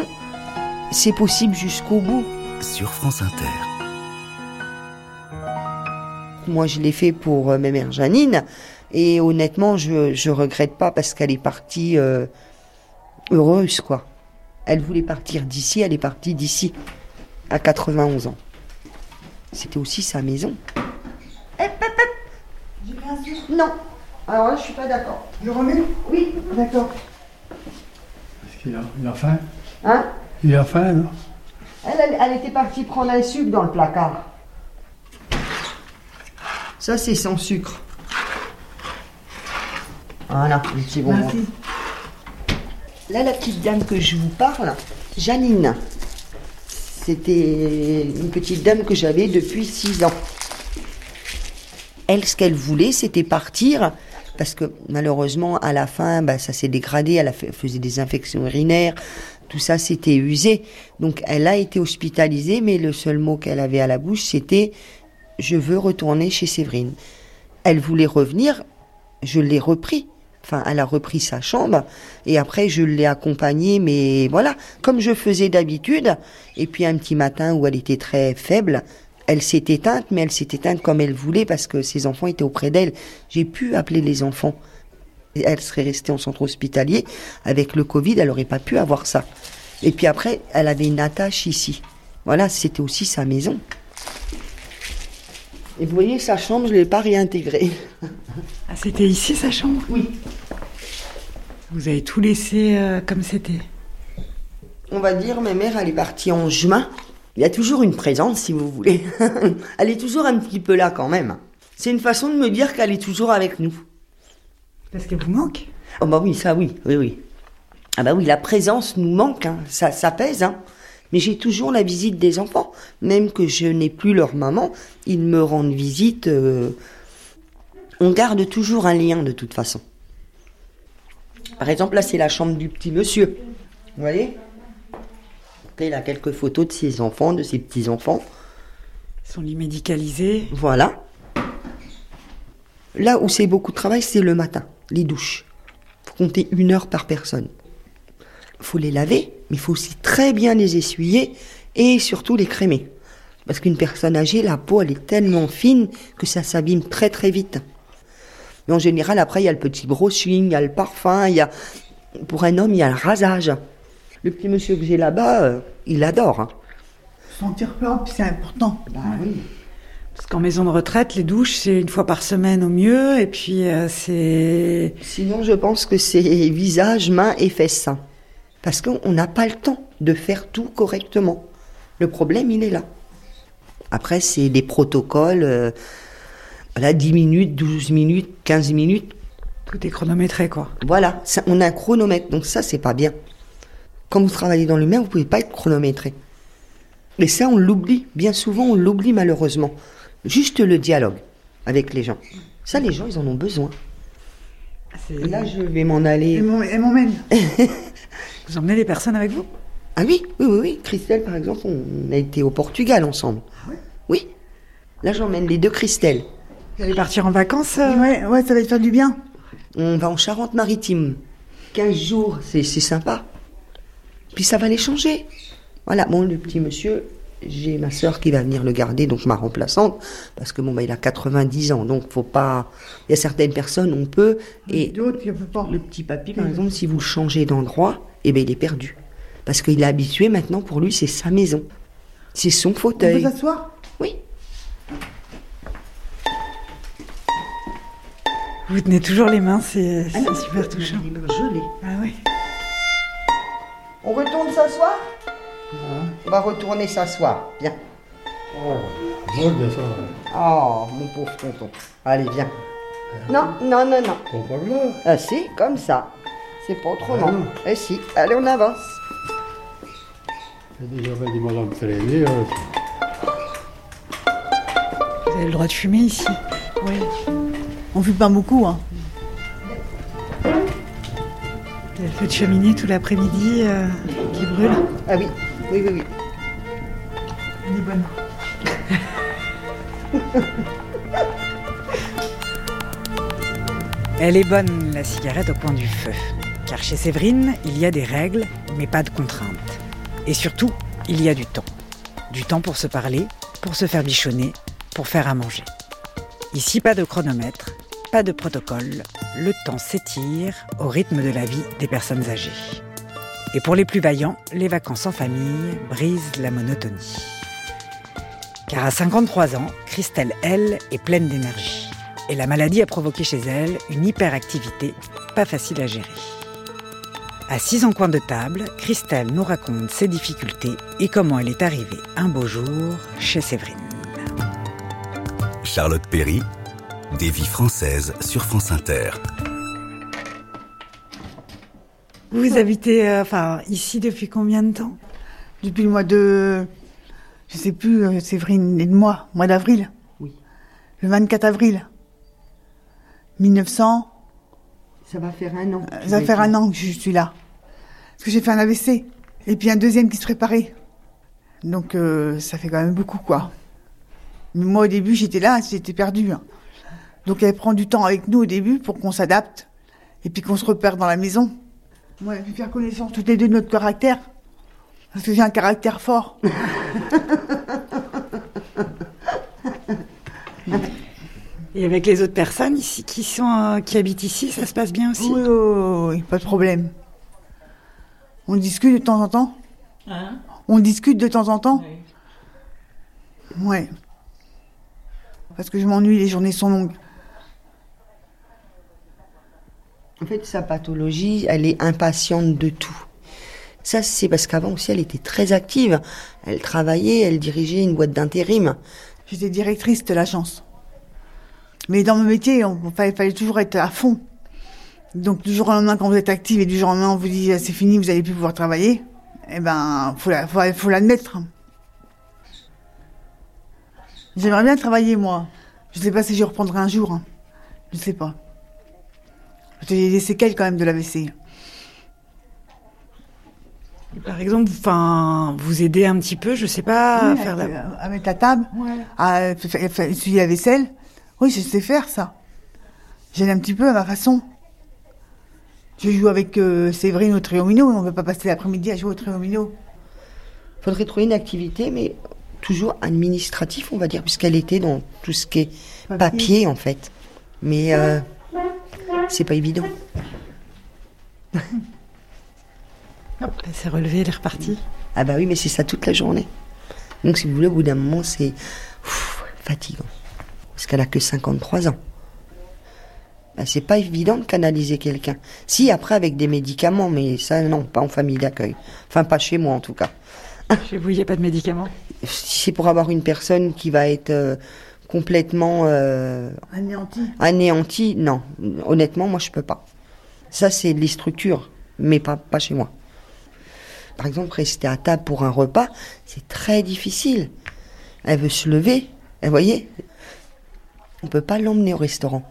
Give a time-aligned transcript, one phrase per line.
[0.90, 2.24] c'est possible jusqu'au bout.
[2.60, 3.48] sur France Inter.
[6.48, 8.44] Moi, je l'ai fait pour euh, ma mère Janine.
[8.92, 12.26] Et honnêtement, je, je regrette pas parce qu'elle est partie euh,
[13.30, 14.04] heureuse, quoi.
[14.66, 16.72] Elle voulait partir d'ici, elle est partie d'ici
[17.50, 18.34] à 91 ans.
[19.52, 20.54] C'était aussi sa maison.
[23.48, 23.70] Non.
[24.30, 25.26] Alors là, je suis pas d'accord.
[25.44, 25.82] Je remets?
[26.08, 26.34] Oui.
[26.52, 26.88] D'accord.
[27.50, 29.38] Est-ce qu'il a, il a faim
[29.84, 30.04] Hein?
[30.44, 31.10] Il a faim, non?
[31.84, 34.24] Elle, elle, elle était partie prendre un sucre dans le placard.
[36.78, 37.80] Ça, c'est sans sucre.
[40.28, 41.18] Voilà, le petit bonbon.
[41.18, 41.46] Merci.
[43.10, 44.74] Là, la petite dame que je vous parle,
[45.18, 45.74] Janine.
[46.68, 50.12] C'était une petite dame que j'avais depuis 6 ans.
[52.06, 53.92] Elle, ce qu'elle voulait, c'était partir,
[54.40, 58.94] parce que malheureusement, à la fin, bah, ça s'est dégradé, elle faisait des infections urinaires,
[59.50, 60.62] tout ça s'était usé.
[60.98, 64.72] Donc, elle a été hospitalisée, mais le seul mot qu'elle avait à la bouche, c'était
[65.38, 66.94] «je veux retourner chez Séverine».
[67.64, 68.64] Elle voulait revenir,
[69.22, 70.08] je l'ai repris.
[70.42, 71.84] Enfin, elle a repris sa chambre
[72.24, 76.16] et après je l'ai accompagnée, mais voilà, comme je faisais d'habitude.
[76.56, 78.84] Et puis un petit matin où elle était très faible,
[79.30, 82.42] elle s'est éteinte, mais elle s'est éteinte comme elle voulait parce que ses enfants étaient
[82.42, 82.92] auprès d'elle.
[83.28, 84.56] J'ai pu appeler les enfants.
[85.36, 87.04] Elle serait restée en centre hospitalier.
[87.44, 89.24] Avec le Covid, elle n'aurait pas pu avoir ça.
[89.84, 91.80] Et puis après, elle avait une attache ici.
[92.24, 93.60] Voilà, c'était aussi sa maison.
[95.78, 97.70] Et vous voyez, sa chambre, je ne l'ai pas réintégrée.
[98.68, 99.80] Ah, c'était ici sa chambre?
[99.90, 100.10] Oui.
[101.70, 103.60] Vous avez tout laissé euh, comme c'était?
[104.90, 106.90] On va dire, ma mère, elle est partie en juin.
[107.36, 109.02] Il y a toujours une présence, si vous voulez.
[109.78, 111.36] elle est toujours un petit peu là, quand même.
[111.76, 113.72] C'est une façon de me dire qu'elle est toujours avec nous.
[114.92, 115.66] Parce qu'elle vous manque
[116.00, 117.18] Oh bah oui, ça oui, oui, oui.
[117.96, 119.58] Ah bah oui, la présence nous manque, hein.
[119.68, 120.42] ça, ça pèse.
[120.42, 120.56] Hein.
[121.12, 122.72] Mais j'ai toujours la visite des enfants.
[123.02, 124.72] Même que je n'ai plus leur maman,
[125.06, 126.26] ils me rendent visite.
[126.26, 126.70] euh,
[128.00, 129.80] On garde toujours un lien, de toute façon.
[131.58, 133.36] Par exemple, là, c'est la chambre du petit monsieur.
[133.96, 134.36] Vous voyez?
[135.82, 138.22] A quelques photos de ses enfants, de ses petits-enfants.
[139.24, 140.46] Son lit médicalisé.
[140.52, 141.02] Voilà.
[142.94, 145.46] Là où c'est beaucoup de travail, c'est le matin, les douches.
[146.04, 147.48] faut compter une heure par personne.
[148.60, 151.32] faut les laver, mais il faut aussi très bien les essuyer
[151.74, 152.90] et surtout les crémer.
[153.46, 155.88] Parce qu'une personne âgée, la peau, elle est tellement fine
[156.18, 157.58] que ça s'abîme très très vite.
[158.68, 161.26] Mais en général, après, il y a le petit brushing, il y a le parfum,
[161.26, 161.48] il y a...
[162.28, 163.50] Pour un homme, il y a le rasage.
[164.22, 166.40] Le petit monsieur que j'ai là-bas, euh, il adore.
[166.40, 166.48] hein.
[167.38, 168.84] Sentir propre, c'est important.
[170.14, 173.18] Parce qu'en maison de retraite, les douches, c'est une fois par semaine au mieux.
[173.18, 174.94] Et puis, euh, c'est.
[175.00, 177.88] Sinon, je pense que c'est visage, mains et fesses.
[177.88, 177.98] hein.
[178.62, 181.44] Parce qu'on n'a pas le temps de faire tout correctement.
[181.98, 182.82] Le problème, il est là.
[183.90, 185.42] Après, c'est des protocoles.
[185.44, 185.70] euh,
[186.76, 189.12] voilà, 10 minutes, 12 minutes, 15 minutes.
[189.64, 190.68] Tout est chronométré, quoi.
[190.86, 192.28] Voilà, ça- on a un chronomètre.
[192.28, 193.12] Donc ça, c'est pas bien.
[194.10, 196.12] Quand vous travaillez dans l'humain, vous pouvez pas être chronométré.
[197.18, 198.06] Et ça, on l'oublie.
[198.16, 199.72] Bien souvent, on l'oublie malheureusement.
[200.24, 201.16] Juste le dialogue
[201.64, 202.18] avec les gens.
[202.64, 203.70] Ça, les gens, ils en ont besoin.
[205.10, 206.34] Là, je vais m'en aller.
[206.34, 207.14] Elle m'emmène.
[208.48, 209.46] Vous emmenez les personnes avec vous?
[209.94, 210.80] Ah oui, oui, oui, oui.
[210.82, 213.40] Christelle, par exemple, on a été au Portugal ensemble.
[214.08, 214.26] Oui.
[215.04, 216.22] Là, j'emmène les deux Christelle.
[216.76, 217.94] Vous allez partir en vacances euh?
[217.96, 219.16] Ouais, ouais, ça va te faire du bien.
[219.76, 221.16] On va en Charente-Maritime.
[221.74, 223.24] 15 jours, c'est sympa.
[224.34, 225.26] Puis ça va les changer.
[225.86, 227.04] Voilà, bon, le petit monsieur,
[227.46, 229.98] j'ai ma sœur qui va venir le garder, donc ma remplaçante,
[230.36, 232.70] parce que bon, bah, il a 90 ans, donc faut pas.
[233.08, 234.38] Il y a certaines personnes, on peut.
[234.70, 235.66] Et D'autres, je peux pas.
[235.70, 238.96] le petit papy, par exemple, si vous le changez d'endroit, eh ben, il est perdu.
[239.44, 241.64] Parce qu'il est habitué maintenant, pour lui, c'est sa maison.
[242.34, 243.22] C'est son On peut fauteuil.
[243.22, 243.74] s'asseoir?
[243.98, 244.14] Oui.
[248.68, 250.96] Vous tenez toujours les mains, c'est Ah super touchant.
[251.04, 251.60] Il est gelé.
[251.82, 252.14] Ah oui.
[254.04, 254.94] On retourne s'asseoir?
[256.26, 257.44] On va retourner s'asseoir.
[257.60, 257.74] Viens.
[258.56, 258.74] Oh.
[260.34, 261.70] Oh, mon pauvre tonton.
[262.04, 262.48] Allez, viens.
[263.28, 264.16] Non, non, non, non.
[265.04, 266.08] Ah si, comme ça.
[266.66, 267.30] C'est pas autrement.
[267.30, 267.60] Ah.
[267.66, 268.78] Eh si, allez, on avance.
[270.80, 272.22] J'ai déjà fait du mal à me traîner.
[272.22, 272.44] euh,
[275.26, 276.26] Vous avez le droit de fumer ici.
[276.86, 277.00] Oui.
[277.94, 278.78] On fume pas beaucoup, hein.
[282.02, 283.86] Le feu de cheminée tout l'après-midi euh,
[284.32, 284.70] qui brûle.
[285.08, 285.26] Ah oui,
[285.70, 286.02] oui, oui, oui.
[287.66, 288.02] Elle est bonne.
[294.20, 296.12] Elle est bonne, la cigarette au coin du feu.
[296.66, 298.44] Car chez Séverine, il y a des règles,
[298.76, 299.48] mais pas de contraintes.
[300.26, 300.70] Et surtout,
[301.08, 301.64] il y a du temps.
[302.32, 303.26] Du temps pour se parler,
[303.60, 304.52] pour se faire bichonner,
[304.94, 305.64] pour faire à manger.
[306.54, 307.70] Ici, pas de chronomètre,
[308.10, 309.02] pas de protocole.
[309.38, 312.50] Le temps s'étire au rythme de la vie des personnes âgées.
[313.54, 317.16] Et pour les plus vaillants, les vacances en famille brisent la monotonie.
[318.68, 321.90] Car à 53 ans, Christelle, elle, est pleine d'énergie.
[322.28, 324.94] Et la maladie a provoqué chez elle une hyperactivité
[325.34, 326.06] pas facile à gérer.
[327.48, 331.98] Assise en coin de table, Christelle nous raconte ses difficultés et comment elle est arrivée
[332.16, 333.76] un beau jour chez Séverine.
[335.64, 336.42] Charlotte Perry,
[337.18, 339.10] des vies françaises sur France Inter.
[342.30, 344.96] Vous habitez euh, enfin ici depuis combien de temps?
[345.62, 346.66] Depuis le mois de.
[347.48, 349.90] Je sais plus, euh, Séverine et de moi, mois d'avril.
[350.20, 350.32] Oui.
[351.00, 351.86] Le 24 avril.
[353.40, 354.08] 1900.
[355.10, 355.86] Ça va faire un an.
[356.06, 357.32] Ça va faire un an que je suis là.
[358.12, 359.04] Parce que j'ai fait un AVC.
[359.46, 360.74] Et puis un deuxième qui se préparait.
[361.64, 363.50] Donc euh, ça fait quand même beaucoup, quoi.
[364.54, 366.30] Mais moi, au début, j'étais là, j'étais perdue.
[366.32, 366.40] hein.
[367.26, 369.68] Donc elle prend du temps avec nous au début pour qu'on s'adapte.
[370.24, 371.50] Et puis qu'on se repère dans la maison.
[372.20, 374.18] Moi, elle a pu faire connaissance toutes les deux de notre caractère.
[375.12, 376.38] Parce que j'ai un caractère fort.
[381.74, 384.92] Et avec les autres personnes ici qui sont euh, qui habitent ici, ça se passe
[384.92, 385.30] bien aussi?
[385.30, 386.90] Oui, oui, oui, oui, pas de problème.
[388.48, 389.56] On discute de temps en temps
[390.66, 391.84] On discute de temps en temps
[393.60, 393.88] Ouais.
[395.56, 396.92] Parce que je m'ennuie, les journées sont longues.
[400.22, 403.04] En fait, sa pathologie, elle est impatiente de tout.
[403.82, 406.00] Ça, c'est parce qu'avant aussi, elle était très active.
[406.46, 408.74] Elle travaillait, elle dirigeait une boîte d'intérim.
[409.26, 410.62] J'étais directrice de l'agence.
[411.88, 414.20] Mais dans mon métier, on fallait, toujours être à fond.
[415.14, 417.16] Donc du jour au lendemain, quand vous êtes active et du jour au lendemain, on
[417.16, 419.02] vous dit c'est fini, vous allez plus pouvoir travailler,
[419.50, 420.30] eh ben, faut
[420.74, 421.38] faut, l'admettre.
[424.36, 425.48] J'aimerais bien travailler moi.
[425.92, 427.10] Je sais pas si je reprendrai un jour.
[427.12, 427.22] hein.
[427.92, 428.34] Je sais pas.
[429.88, 431.32] J'ai des séquelles quand même de l'AVC.
[434.24, 437.64] Par exemple, enfin, vous aider un petit peu, je sais pas, à faire la.
[438.00, 438.66] à mettre la table,
[439.16, 440.86] à essuyer la vaisselle.
[441.40, 442.34] Oui, je sais faire ça.
[443.32, 444.42] J'aide un petit peu à ma façon.
[446.02, 449.10] Je joue avec euh, Séverine au triomino, on ne peut pas passer l'après-midi à jouer
[449.10, 449.72] au triomino.
[450.80, 452.16] Faudrait trouver une activité, mais
[452.62, 455.68] toujours administratif, on va dire, puisqu'elle était dans tout ce qui est
[456.08, 456.18] Papier.
[456.18, 457.12] papier, en fait.
[457.62, 458.18] Mais euh,
[459.28, 459.86] c'est pas évident.
[463.72, 464.78] S'est relevée, elle est repartie.
[465.16, 466.46] Ah bah oui, mais c'est ça toute la journée.
[467.24, 468.52] Donc si vous voulez, au bout d'un moment, c'est
[469.02, 470.04] fatigant.
[470.74, 471.96] Parce qu'elle a que 53 ans.
[473.56, 475.36] Bah, c'est pas évident de canaliser quelqu'un.
[475.66, 478.76] Si, après avec des médicaments, mais ça non, pas en famille d'accueil.
[479.08, 480.10] Enfin, pas chez moi en tout cas.
[480.88, 481.88] Chez vous, il n'y a pas de médicaments?
[482.24, 484.56] C'est pour avoir une personne qui va être euh,
[485.10, 487.20] complètement euh, Anéanti.
[487.40, 488.42] anéantie, non.
[488.86, 489.84] Honnêtement, moi, je peux pas.
[490.50, 492.90] Ça, c'est les structures, mais pas, pas chez moi.
[494.16, 495.88] Par exemple, rester à table pour un repas,
[496.26, 497.50] c'est très difficile.
[498.24, 499.08] Elle veut se lever,
[499.42, 499.88] vous voyez
[501.22, 502.42] On peut pas l'emmener au restaurant.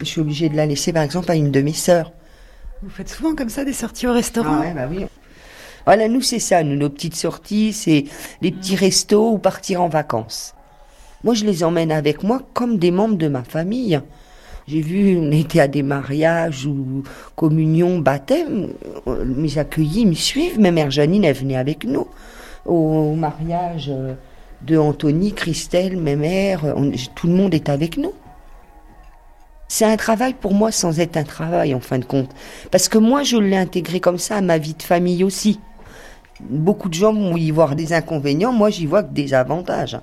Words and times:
Je 0.00 0.04
suis 0.06 0.20
obligée 0.20 0.48
de 0.48 0.56
la 0.56 0.66
laisser, 0.66 0.92
par 0.92 1.02
exemple, 1.02 1.30
à 1.30 1.34
une 1.34 1.50
de 1.50 1.60
mes 1.60 1.72
sœurs. 1.72 2.12
Vous 2.82 2.90
faites 2.90 3.08
souvent 3.08 3.34
comme 3.34 3.48
ça 3.48 3.64
des 3.64 3.72
sorties 3.72 4.06
au 4.06 4.12
restaurant? 4.12 4.58
Ah 4.58 4.60
ouais, 4.60 4.74
bah 4.74 4.86
oui. 4.90 5.06
Voilà, 5.84 6.08
nous, 6.08 6.22
c'est 6.22 6.38
ça. 6.38 6.62
Nous, 6.62 6.76
nos 6.76 6.88
petites 6.88 7.16
sorties, 7.16 7.72
c'est 7.72 8.04
les 8.40 8.52
petits 8.52 8.76
restos 8.76 9.32
ou 9.32 9.38
partir 9.38 9.82
en 9.82 9.88
vacances. 9.88 10.54
Moi, 11.24 11.34
je 11.34 11.44
les 11.44 11.64
emmène 11.64 11.90
avec 11.90 12.22
moi 12.22 12.42
comme 12.52 12.78
des 12.78 12.90
membres 12.90 13.16
de 13.16 13.28
ma 13.28 13.42
famille. 13.42 14.00
J'ai 14.68 14.80
vu, 14.80 15.18
on 15.18 15.30
était 15.32 15.60
à 15.60 15.68
des 15.68 15.82
mariages 15.82 16.66
ou 16.66 17.02
communions, 17.36 17.98
baptêmes. 17.98 18.68
euh, 19.06 19.24
Mes 19.24 19.58
accueillis 19.58 20.06
me 20.06 20.14
suivent. 20.14 20.60
Ma 20.60 20.70
mère 20.70 20.90
Janine, 20.90 21.24
elle 21.24 21.34
venait 21.36 21.56
avec 21.56 21.84
nous. 21.84 22.06
Au 22.64 23.14
mariage 23.14 23.88
euh, 23.90 24.14
de 24.62 24.76
Anthony, 24.78 25.32
Christelle, 25.32 25.96
mes 25.98 26.16
mères, 26.16 26.64
on- 26.76 26.92
tout 27.14 27.26
le 27.26 27.34
monde 27.34 27.54
est 27.54 27.68
avec 27.68 27.96
nous. 27.98 28.12
C'est 29.68 29.84
un 29.86 29.96
travail 29.96 30.34
pour 30.34 30.54
moi 30.54 30.70
sans 30.70 31.00
être 31.00 31.16
un 31.16 31.24
travail 31.24 31.74
en 31.74 31.80
fin 31.80 31.98
de 31.98 32.04
compte. 32.04 32.30
Parce 32.70 32.88
que 32.88 32.98
moi, 32.98 33.22
je 33.22 33.36
l'ai 33.36 33.56
intégré 33.56 33.98
comme 34.00 34.18
ça 34.18 34.36
à 34.36 34.40
ma 34.40 34.58
vie 34.58 34.74
de 34.74 34.82
famille 34.82 35.24
aussi. 35.24 35.58
Beaucoup 36.40 36.88
de 36.88 36.94
gens 36.94 37.12
vont 37.12 37.36
y 37.36 37.50
voir 37.50 37.74
des 37.76 37.92
inconvénients, 37.92 38.52
moi 38.52 38.68
j'y 38.70 38.86
vois 38.86 39.02
que 39.02 39.12
des 39.12 39.34
avantages. 39.34 39.98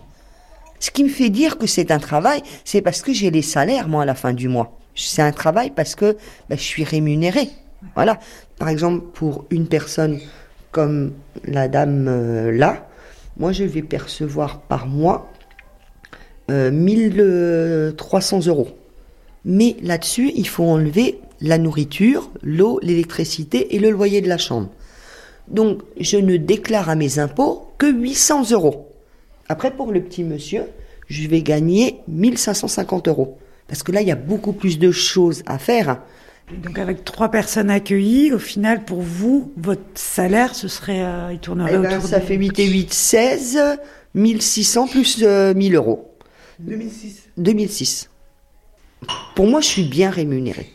Ce 0.81 0.89
qui 0.89 1.03
me 1.03 1.09
fait 1.09 1.29
dire 1.29 1.59
que 1.59 1.67
c'est 1.67 1.91
un 1.91 1.99
travail, 1.99 2.41
c'est 2.65 2.81
parce 2.81 3.03
que 3.03 3.13
j'ai 3.13 3.29
les 3.29 3.43
salaires, 3.43 3.87
moi, 3.87 4.01
à 4.01 4.05
la 4.05 4.15
fin 4.15 4.33
du 4.33 4.49
mois. 4.49 4.77
C'est 4.95 5.21
un 5.21 5.31
travail 5.31 5.69
parce 5.69 5.95
que 5.95 6.17
ben, 6.49 6.57
je 6.57 6.63
suis 6.63 6.83
rémunéré. 6.83 7.49
Voilà. 7.95 8.19
Par 8.57 8.67
exemple, 8.67 9.05
pour 9.13 9.45
une 9.51 9.67
personne 9.67 10.19
comme 10.71 11.13
la 11.45 11.67
dame 11.67 12.07
euh, 12.07 12.51
là, 12.51 12.87
moi 13.37 13.51
je 13.51 13.63
vais 13.63 13.81
percevoir 13.81 14.61
par 14.61 14.87
mois 14.87 15.31
euh, 16.49 16.71
1300 16.71 18.47
euros. 18.47 18.69
Mais 19.45 19.77
là-dessus, 19.83 20.31
il 20.35 20.47
faut 20.47 20.65
enlever 20.65 21.19
la 21.41 21.59
nourriture, 21.59 22.31
l'eau, 22.41 22.79
l'électricité 22.81 23.75
et 23.75 23.79
le 23.79 23.91
loyer 23.91 24.21
de 24.21 24.29
la 24.29 24.37
chambre. 24.37 24.69
Donc, 25.47 25.81
je 25.99 26.17
ne 26.17 26.37
déclare 26.37 26.89
à 26.89 26.95
mes 26.95 27.19
impôts 27.19 27.67
que 27.77 27.91
800 27.91 28.51
euros. 28.51 28.90
Après, 29.51 29.71
pour 29.71 29.91
le 29.91 30.01
petit 30.01 30.23
monsieur, 30.23 30.63
je 31.09 31.27
vais 31.27 31.41
gagner 31.41 31.99
1550 32.07 33.09
euros. 33.09 33.37
Parce 33.67 33.83
que 33.83 33.91
là, 33.91 34.01
il 34.01 34.07
y 34.07 34.11
a 34.11 34.15
beaucoup 34.15 34.53
plus 34.53 34.79
de 34.79 34.91
choses 34.91 35.43
à 35.45 35.57
faire. 35.57 36.01
Donc 36.63 36.79
avec 36.79 37.03
trois 37.03 37.29
personnes 37.29 37.69
accueillies, 37.69 38.31
au 38.31 38.39
final, 38.39 38.85
pour 38.85 39.01
vous, 39.01 39.51
votre 39.57 39.81
salaire, 39.95 40.55
ce 40.55 40.69
serait, 40.69 41.03
euh, 41.03 41.33
il 41.33 41.39
tournerait 41.39 41.71
Eh 41.73 41.77
ben, 41.79 41.97
autour 41.97 42.07
ça 42.07 42.19
de... 42.19 42.25
fait 42.25 42.35
8 42.35 42.59
et 42.59 42.65
8, 42.65 42.93
16, 42.93 43.59
1600 44.13 44.87
plus 44.87 45.19
euh, 45.21 45.53
1000 45.53 45.75
euros. 45.75 46.15
2006. 46.59 47.29
2006. 47.35 48.09
Pour 49.35 49.47
moi, 49.47 49.59
je 49.59 49.67
suis 49.67 49.83
bien 49.83 50.09
rémunérée. 50.09 50.71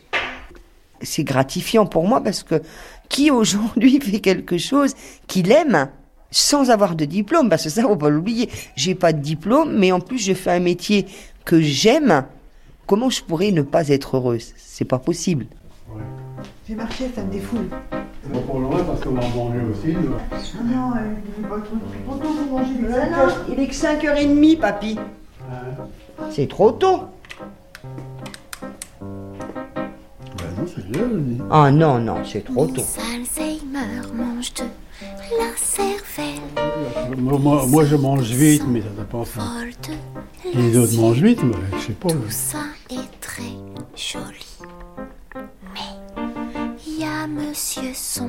C'est 1.01 1.23
gratifiant 1.23 1.87
pour 1.87 2.07
moi 2.07 2.21
parce 2.21 2.43
que 2.43 2.61
qui 3.09 3.31
aujourd'hui 3.31 3.99
fait 4.03 4.19
quelque 4.19 4.59
chose 4.59 4.93
qu'il 5.25 5.51
aime 5.51 5.89
sans 6.31 6.69
avoir 6.69 6.95
de 6.95 7.05
diplôme, 7.05 7.49
parce 7.49 7.63
que 7.63 7.69
ça, 7.69 7.81
faut 7.81 7.95
pas 7.95 8.09
l'oublier. 8.09 8.49
J'ai 8.75 8.95
pas 8.95 9.13
de 9.13 9.19
diplôme, 9.21 9.77
mais 9.77 9.91
en 9.91 9.99
plus, 9.99 10.19
je 10.19 10.33
fais 10.33 10.51
un 10.51 10.59
métier 10.59 11.05
que 11.45 11.61
j'aime 11.61 12.25
comment 12.85 13.09
je 13.09 13.21
pourrais 13.23 13.51
ne 13.51 13.61
pas 13.61 13.87
être 13.89 14.17
heureuse? 14.17 14.53
C'est 14.57 14.85
pas 14.85 14.99
possible. 14.99 15.45
J'ai 16.67 16.75
marché, 16.75 17.09
ça 17.15 17.23
me 17.23 17.31
défoule. 17.31 17.67
C'est 18.23 18.31
pas 18.31 18.39
pour 18.39 18.59
loin 18.59 18.83
parce 18.83 18.99
qu'on 19.01 19.11
va 19.11 19.21
manger 19.21 19.59
aussi. 19.71 19.95
Ah 19.95 20.63
non, 20.65 20.91
euh, 20.91 21.13
il 21.37 21.45
est 21.45 21.47
pas 21.47 21.59
trop 21.59 21.77
trop 22.05 22.17
tôt 22.17 22.33
pour 22.49 22.59
manger 22.59 22.73
Non, 22.81 22.91
cinq 22.93 23.09
non, 23.11 23.17
heures. 23.17 23.45
il 23.49 23.59
est 23.59 23.67
que 23.67 23.73
5h30, 23.73 24.59
papy. 24.59 24.99
C'est 26.31 26.49
trop 26.49 26.71
tôt. 26.71 27.03
Non, 29.01 30.65
c'est 30.67 30.91
dis. 30.91 31.41
Ah 31.49 31.71
non, 31.71 31.99
non, 31.99 32.17
c'est 32.25 32.43
trop 32.43 32.65
tôt. 32.67 32.83
Alzheimer 33.13 34.01
mange 34.13 34.53
de 34.55 34.63
la 35.01 35.55
cervelle, 35.55 37.17
Moi, 37.19 37.37
moi, 37.39 37.65
moi, 37.67 37.85
je 37.85 37.95
mange 37.95 38.29
vite, 38.31 38.63
mais 38.67 38.81
ça 38.81 38.87
ça. 39.25 39.41
folle 39.41 39.71
de 39.87 40.59
Les 40.59 40.77
autres 40.77 40.95
mangent 40.95 41.21
vite, 41.21 41.43
mais 41.43 41.53
je 41.79 41.85
sais 41.87 41.93
pas. 41.93 42.09
Tout 42.09 42.17
ça 42.29 42.59
est 42.89 43.19
très 43.21 43.43
joli. 43.95 44.45
Mais 45.73 46.25
il 46.87 46.99
y 47.01 47.03
a 47.03 47.27
monsieur 47.27 47.91
son 47.93 48.27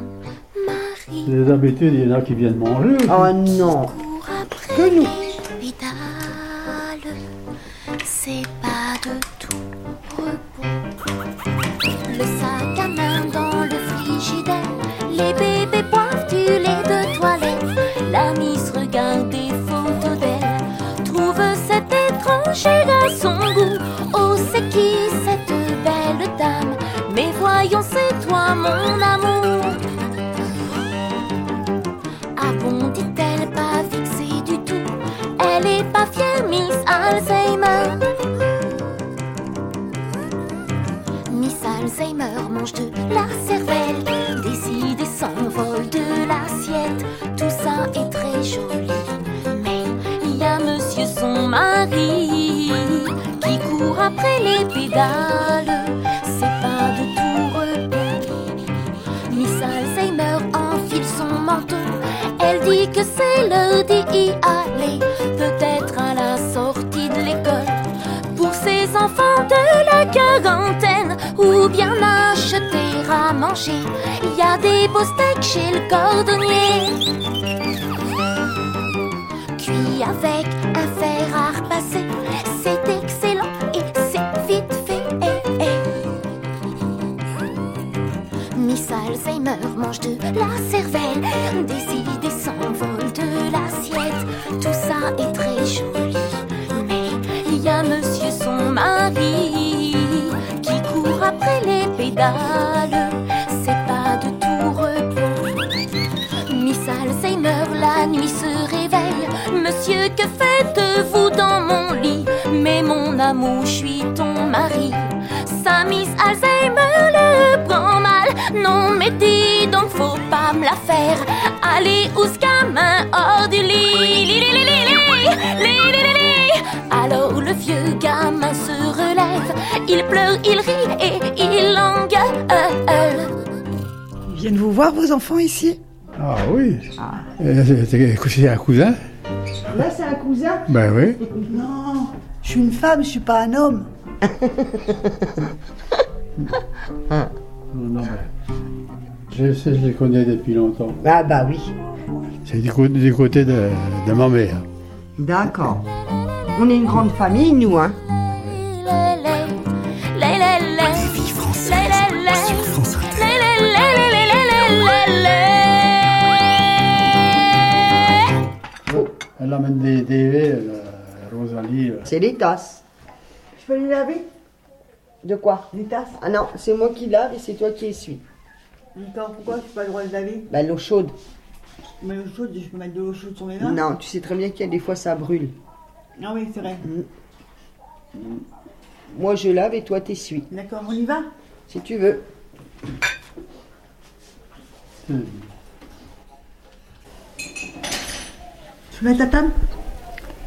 mari 0.66 1.24
Les 1.28 1.50
habitudes, 1.50 1.94
il 1.94 2.09
y 2.09 2.12
en 2.12 2.16
a 2.16 2.20
qui 2.22 2.35
viennent 2.35 2.57
manger. 2.57 2.96
aussi. 2.96 3.07
Oh 3.09 3.33
non. 3.33 3.87
court 3.87 4.26
après 4.42 4.74
Que 4.76 4.94
nous. 4.96 5.07
À 22.66 23.08
son 23.10 23.36
goût. 23.54 23.78
Oh, 24.14 24.34
c'est 24.52 24.68
qui 24.70 24.96
cette 25.24 25.48
belle 25.84 26.28
dame? 26.38 26.74
Mais 27.14 27.30
voyons, 27.38 27.82
c'est 27.82 28.26
toi, 28.26 28.54
mon 28.54 29.00
amour. 29.00 29.64
Ah 32.36 32.52
bon, 32.60 32.88
dit-elle, 32.88 33.50
pas 33.50 33.82
fixée 33.90 34.42
du 34.42 34.58
tout. 34.64 34.90
Elle 35.38 35.66
est 35.66 35.84
pas 35.92 36.06
fière, 36.06 36.46
Miss. 36.48 36.74
Après 54.08 54.38
les 54.48 54.64
pédales. 54.74 55.74
C'est 56.36 56.56
pas 56.64 56.86
de 56.98 57.04
tout 57.16 57.42
repos. 57.56 58.14
Miss 59.38 59.56
Alzheimer 59.72 60.38
enfile 60.54 61.08
son 61.18 61.32
manteau. 61.48 61.86
Elle 62.40 62.60
dit 62.68 62.88
que 62.94 63.02
c'est 63.02 63.28
d'y 64.12 64.30
aller, 64.58 64.98
peut-être 65.42 65.94
à 66.08 66.14
la 66.14 66.36
sortie 66.54 67.08
de 67.16 67.20
l'école. 67.28 67.70
Pour 68.36 68.52
ses 68.54 68.84
enfants 69.04 69.42
de 69.54 69.64
la 69.90 70.00
quarantaine, 70.16 71.16
ou 71.36 71.68
bien 71.68 71.92
acheter 72.32 72.90
à 73.10 73.32
manger. 73.32 73.82
Il 74.22 74.34
y 74.38 74.42
a 74.42 74.56
des 74.58 74.88
beaux 74.88 75.08
steaks 75.12 75.46
chez 75.52 75.70
le 75.76 75.82
cordonnier. 75.94 76.76
Cuit 79.58 80.02
avec 80.02 80.46
un 80.82 80.88
fer 81.00 81.24
à 81.44 81.46
repasser, 81.58 82.07
de 90.00 90.16
la 90.38 90.50
cervelle, 90.70 91.66
décide 91.66 92.24
et 92.24 92.30
s'envole 92.30 93.12
de 93.12 93.52
l'assiette. 93.52 94.26
Tout 94.61 94.72
ça 94.72 95.12
est 95.18 95.32
très 95.32 95.66
joli, 95.66 96.16
mais 96.87 97.08
il 97.46 97.62
y 97.62 97.68
a 97.68 97.82
monsieur 97.82 98.30
son 98.30 98.70
mari 98.70 99.96
qui 100.62 100.82
court 100.82 101.22
après 101.22 101.61
les 101.64 101.87
pédales. 101.96 103.11
C'est 103.64 103.80
pas 103.87 104.16
de 104.22 104.30
tout 104.40 104.70
repos. 104.70 106.54
Miss 106.54 106.80
Alzheimer 106.88 107.64
la 107.80 108.06
nuit 108.06 108.28
se 108.28 108.50
réveille. 108.70 109.28
Monsieur, 109.52 110.08
que 110.16 110.26
faites-vous 110.38 111.30
dans 111.30 111.61
mon 111.61 111.92
lit? 112.00 112.24
Mais 112.52 112.82
mon 112.82 113.18
amour, 113.18 113.64
je 113.64 113.70
suis 113.70 114.04
ton 114.14 114.46
mari. 114.46 114.92
Sa 115.64 115.84
Miss 115.84 116.08
Alzheimer 116.24 117.12
le 117.12 117.64
prend 117.66 118.00
mal. 118.00 118.28
Non, 118.54 118.90
mais 118.90 119.07
faire 120.88 121.20
Aller 121.62 122.09
où 122.16 122.24
ce 122.24 122.38
gamin 122.38 123.07
hors 123.12 123.46
du 123.48 123.61
lit. 123.70 124.24
Li, 124.31 124.40
Alors 126.90 127.40
le 127.40 127.53
vieux 127.53 127.94
gamin 128.01 128.53
se 128.55 128.72
relève. 129.01 129.53
Il 129.88 130.03
pleure, 130.05 130.38
il 130.44 130.59
rit 130.68 130.90
et 131.07 131.16
il 131.57 131.68
engueule. 131.77 132.40
Ils 134.31 134.37
viennent 134.40 134.57
vous 134.57 134.72
voir 134.72 134.92
vos 134.92 135.12
enfants 135.12 135.38
ici. 135.38 135.81
Ah 136.18 136.37
oui. 136.51 136.77
Ah. 136.98 137.20
Euh, 137.42 137.62
c'est 138.27 138.48
un 138.48 138.57
cousin. 138.57 138.94
Là 139.77 139.90
c'est 139.94 140.05
un 140.05 140.14
cousin. 140.14 140.57
Ben 140.68 140.90
oui. 140.96 141.16
Non, 141.51 142.07
je 142.42 142.48
suis 142.51 142.61
une 142.61 142.72
femme, 142.72 143.05
je 143.05 143.09
suis 143.09 143.20
pas 143.20 143.42
un 143.42 143.53
homme. 143.55 143.85
je 149.38 149.53
sais, 149.53 149.74
je 149.74 149.87
les 149.87 149.92
connais 149.92 150.24
depuis 150.24 150.55
longtemps. 150.55 150.88
Ah 151.05 151.22
bah 151.22 151.46
oui. 151.48 151.61
C'est 152.44 152.59
du, 152.59 152.70
cô- 152.72 152.88
du 152.88 153.14
côté 153.14 153.44
de, 153.44 153.68
de 154.07 154.12
ma 154.12 154.29
mère. 154.29 154.57
D'accord. 155.18 155.83
On 156.61 156.68
est 156.70 156.77
une 156.77 156.87
grande 156.87 157.11
famille, 157.12 157.53
nous, 157.53 157.77
hein. 157.79 157.92
Inter. 168.90 169.05
Elle 169.40 169.53
amène 169.53 169.79
des 169.79 170.05
TV, 170.05 170.51
euh, 170.53 170.83
Rosalie. 171.33 171.90
euh. 171.90 172.01
C'est 172.05 172.18
les 172.18 172.35
tasses. 172.35 172.83
Je 173.61 173.66
peux 173.66 173.79
les 173.79 173.88
laver? 173.88 174.22
De 175.24 175.37
quoi? 175.37 175.68
Les 175.74 175.85
tasses? 175.85 176.09
Ah 176.22 176.29
non, 176.29 176.46
c'est 176.57 176.74
moi 176.77 176.90
qui 176.94 177.07
lave 177.07 177.35
et 177.35 177.38
c'est 177.38 177.55
toi 177.55 177.70
qui 177.70 177.87
essuie. 177.87 178.18
Attends, 179.00 179.30
pourquoi 179.34 179.56
je 179.56 179.62
n'ai 179.62 179.68
pas 179.68 179.82
le 179.84 179.88
droit 179.88 180.04
de 180.04 180.12
laver 180.12 180.44
Bah 180.50 180.62
l'eau 180.62 180.78
chaude. 180.78 181.11
Mais 182.02 182.16
l'eau 182.16 182.24
chaude, 182.37 182.50
je 182.54 182.68
peux 182.68 182.76
mettre 182.76 182.94
de 182.94 183.00
l'eau 183.00 183.12
chaude 183.14 183.37
sur 183.37 183.46
mes 183.46 183.58
mains 183.58 183.72
Non, 183.72 183.96
tu 183.96 184.08
sais 184.08 184.20
très 184.20 184.34
bien 184.34 184.50
qu'il 184.50 184.61
y 184.61 184.68
a 184.68 184.70
des 184.70 184.78
fois 184.78 184.96
ça 184.96 185.14
brûle. 185.14 185.50
Ah 186.22 186.32
oui, 186.34 186.48
c'est 186.52 186.61
vrai. 186.61 186.76
Moi 189.18 189.34
je 189.37 189.50
lave 189.50 189.74
et 189.74 189.84
toi 189.84 190.00
t'essuies. 190.00 190.44
D'accord, 190.50 190.82
on 190.88 190.92
y 190.92 191.04
va? 191.04 191.22
Si 191.68 191.80
tu 191.80 191.96
veux. 191.96 192.22
Tu 198.92 199.04
mets 199.04 199.16
ta 199.16 199.26
table 199.26 199.50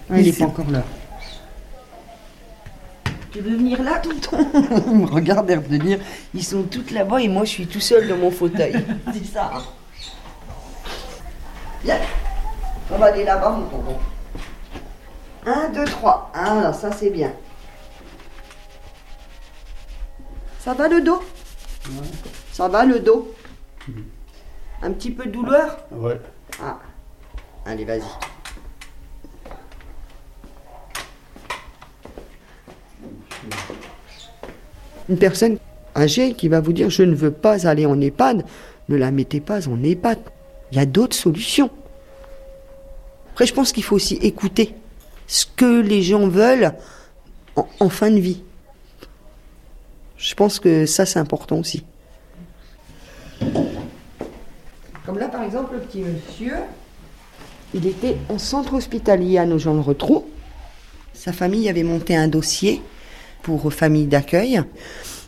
Ah, 0.10 0.20
il 0.20 0.28
est 0.28 0.30
Ici. 0.32 0.40
pas 0.40 0.46
encore 0.48 0.70
là. 0.70 0.84
Tu 3.32 3.39
veux 3.39 3.56
venir 3.56 3.82
là, 3.82 4.00
tonton 4.00 4.46
Il 4.88 4.98
me 4.98 5.78
dire 5.78 6.00
ils 6.34 6.44
sont 6.44 6.63
toutes 6.63 6.91
là-bas 6.91 7.22
et 7.22 7.30
moi 7.30 7.46
je 7.46 7.50
suis 7.50 7.67
tout 7.67 7.80
seul 7.80 8.08
dans 8.08 8.17
mon 8.17 8.32
fauteuil. 8.32 8.74
C'est 9.13 9.26
ça. 9.26 9.52
Viens. 11.84 12.00
On 12.91 12.98
va 12.98 13.06
aller 13.06 13.24
là-bas, 13.24 13.52
mon 13.52 13.65
tonton. 13.67 13.98
Un, 15.46 15.70
deux, 15.70 15.86
trois. 15.86 16.30
Ah, 16.36 16.54
voilà, 16.54 16.74
ça 16.74 16.91
c'est 16.91 17.10
bien. 17.10 17.34
Ça 20.60 20.74
va 20.74 20.88
le 20.88 21.02
dos? 21.02 21.24
Ça 22.52 22.67
va 22.67 22.86
le 22.86 23.00
dos? 23.00 23.34
Un 24.84 24.91
petit 24.91 25.10
peu 25.10 25.26
de 25.26 25.32
douleur? 25.32 25.78
Ouais. 25.91 26.20
Ah. 26.62 26.78
Allez, 27.65 27.86
vas-y. 27.86 28.04
Une 35.10 35.18
personne 35.18 35.58
âgée 35.96 36.34
qui 36.34 36.48
va 36.48 36.62
vous 36.62 36.74
dire 36.74 36.90
je 36.90 37.04
ne 37.04 37.16
veux 37.16 37.32
pas 37.32 37.68
aller 37.68 37.86
en 37.86 38.00
EHPAD, 38.00 38.46
ne 38.90 38.96
la 38.96 39.12
mettez 39.12 39.40
pas 39.40 39.68
en 39.68 39.84
EHPAD. 39.84 40.20
Il 40.72 40.78
y 40.78 40.82
a 40.82 40.86
d'autres 40.86 41.16
solutions. 41.16 41.70
Après, 43.32 43.46
je 43.46 43.54
pense 43.54 43.72
qu'il 43.72 43.84
faut 43.84 43.96
aussi 43.96 44.16
écouter 44.16 44.76
ce 45.28 45.46
que 45.46 45.82
les 45.82 46.02
gens 46.02 46.28
veulent 46.28 46.74
en, 47.56 47.90
fin 47.90 48.12
de 48.12 48.20
vie. 48.20 48.44
Je 50.18 50.36
pense 50.36 50.60
que 50.60 50.86
ça, 50.86 51.06
c'est 51.06 51.20
important 51.20 51.58
aussi. 51.60 51.84
Comme 55.06 55.18
là, 55.18 55.28
par 55.28 55.44
exemple, 55.44 55.74
le 55.74 55.80
petit 55.80 56.02
monsieur, 56.02 56.56
il 57.74 57.88
était 57.88 58.18
en 58.30 58.38
centre 58.38 58.74
hospitalier 58.74 59.38
à 59.38 59.46
Nogent-le-Rotrou. 59.46 60.26
Sa 61.14 61.34
famille 61.34 61.70
avait 61.70 61.84
monté 61.84 62.16
un 62.16 62.28
dossier 62.28 62.82
pour 63.44 63.74
famille 63.74 64.06
d'accueil. 64.08 64.62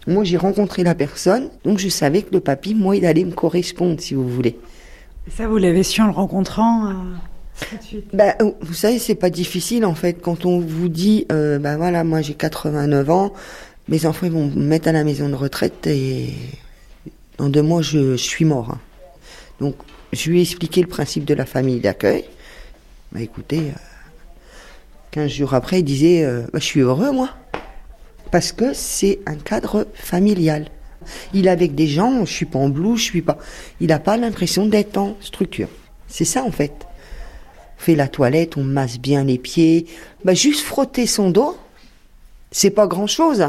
Moi, 0.08 0.24
j'ai 0.24 0.38
rencontré 0.38 0.84
la 0.84 0.96
personne, 0.96 1.50
donc 1.64 1.80
je 1.80 1.88
savais 1.90 2.24
que 2.24 2.34
le 2.34 2.40
papy, 2.42 2.76
moi, 2.76 2.96
il 2.96 3.06
allait 3.06 3.24
me 3.24 3.32
correspondre, 3.32 4.00
si 4.02 4.14
vous 4.14 4.28
voulez. 4.28 4.58
Ça, 5.30 5.48
vous 5.48 5.58
l'avez 5.58 5.84
su 5.84 6.02
en 6.02 6.08
le 6.08 6.12
rencontrant 6.12 6.90
euh, 6.90 6.94
tout 7.70 7.78
de 7.78 7.84
suite? 7.84 8.06
Bah, 8.14 8.36
euh, 8.42 8.52
vous 8.62 8.74
savez, 8.74 9.00
c'est 9.00 9.16
pas 9.16 9.30
difficile 9.30 9.86
en 9.86 9.96
fait 9.96 10.16
quand 10.22 10.46
on 10.46 10.60
vous 10.60 10.90
dit, 10.90 11.26
euh, 11.32 11.60
bah 11.60 11.78
voilà, 11.78 12.04
moi 12.04 12.22
j'ai 12.22 12.34
89 12.34 13.10
ans, 13.10 13.34
mes 13.88 14.06
enfants 14.06 14.26
ils 14.26 14.32
vont 14.34 14.48
me 14.48 14.64
mettre 14.66 14.90
à 14.90 14.92
la 14.92 15.04
maison 15.06 15.30
de 15.30 15.36
retraite 15.36 15.88
et 15.88 16.34
dans 17.38 17.48
deux 17.48 17.62
mois 17.62 17.82
je, 17.82 18.18
je 18.18 18.22
suis 18.22 18.44
mort. 18.44 18.72
hein. 18.72 18.80
Donc 19.62 19.76
je 20.12 20.30
lui 20.30 20.40
ai 20.40 20.42
expliqué 20.42 20.82
le 20.82 20.88
principe 20.88 21.24
de 21.24 21.34
la 21.34 21.46
famille 21.46 21.80
d'accueil. 21.80 22.26
Bah 23.14 23.22
écoutez, 23.22 23.60
euh, 23.60 23.80
15 25.12 25.32
jours 25.32 25.54
après, 25.54 25.80
il 25.80 25.84
disait, 25.84 26.26
euh, 26.26 26.42
bah, 26.52 26.60
je 26.60 26.66
suis 26.66 26.82
heureux 26.82 27.12
moi, 27.12 27.30
parce 28.34 28.52
que 28.52 28.74
c'est 28.74 29.20
un 29.28 29.36
cadre 29.36 29.86
familial. 29.94 30.66
Il 31.36 31.46
est 31.46 31.52
avec 31.52 31.76
des 31.76 31.86
gens, 31.86 32.26
je 32.26 32.34
suis 32.34 32.48
pas 32.48 32.58
en 32.58 32.70
blouse, 32.70 32.98
je 32.98 33.04
suis 33.04 33.22
pas. 33.22 33.38
Il 33.80 33.90
n'a 33.90 34.00
pas 34.00 34.18
l'impression 34.18 34.66
d'être 34.66 34.98
en 34.98 35.16
structure. 35.20 35.68
C'est 36.08 36.26
ça 36.26 36.44
en 36.44 36.50
fait. 36.50 36.74
On 37.78 37.82
fait 37.84 37.94
la 37.94 38.08
toilette, 38.08 38.58
on 38.58 38.64
masse 38.64 38.98
bien 38.98 39.24
les 39.24 39.38
pieds. 39.38 39.86
Bah, 40.26 40.34
juste 40.34 40.62
frotter 40.62 41.06
son 41.06 41.30
dos, 41.30 41.56
c'est 42.50 42.72
pas 42.72 42.88
grand 42.88 43.06
chose. 43.06 43.48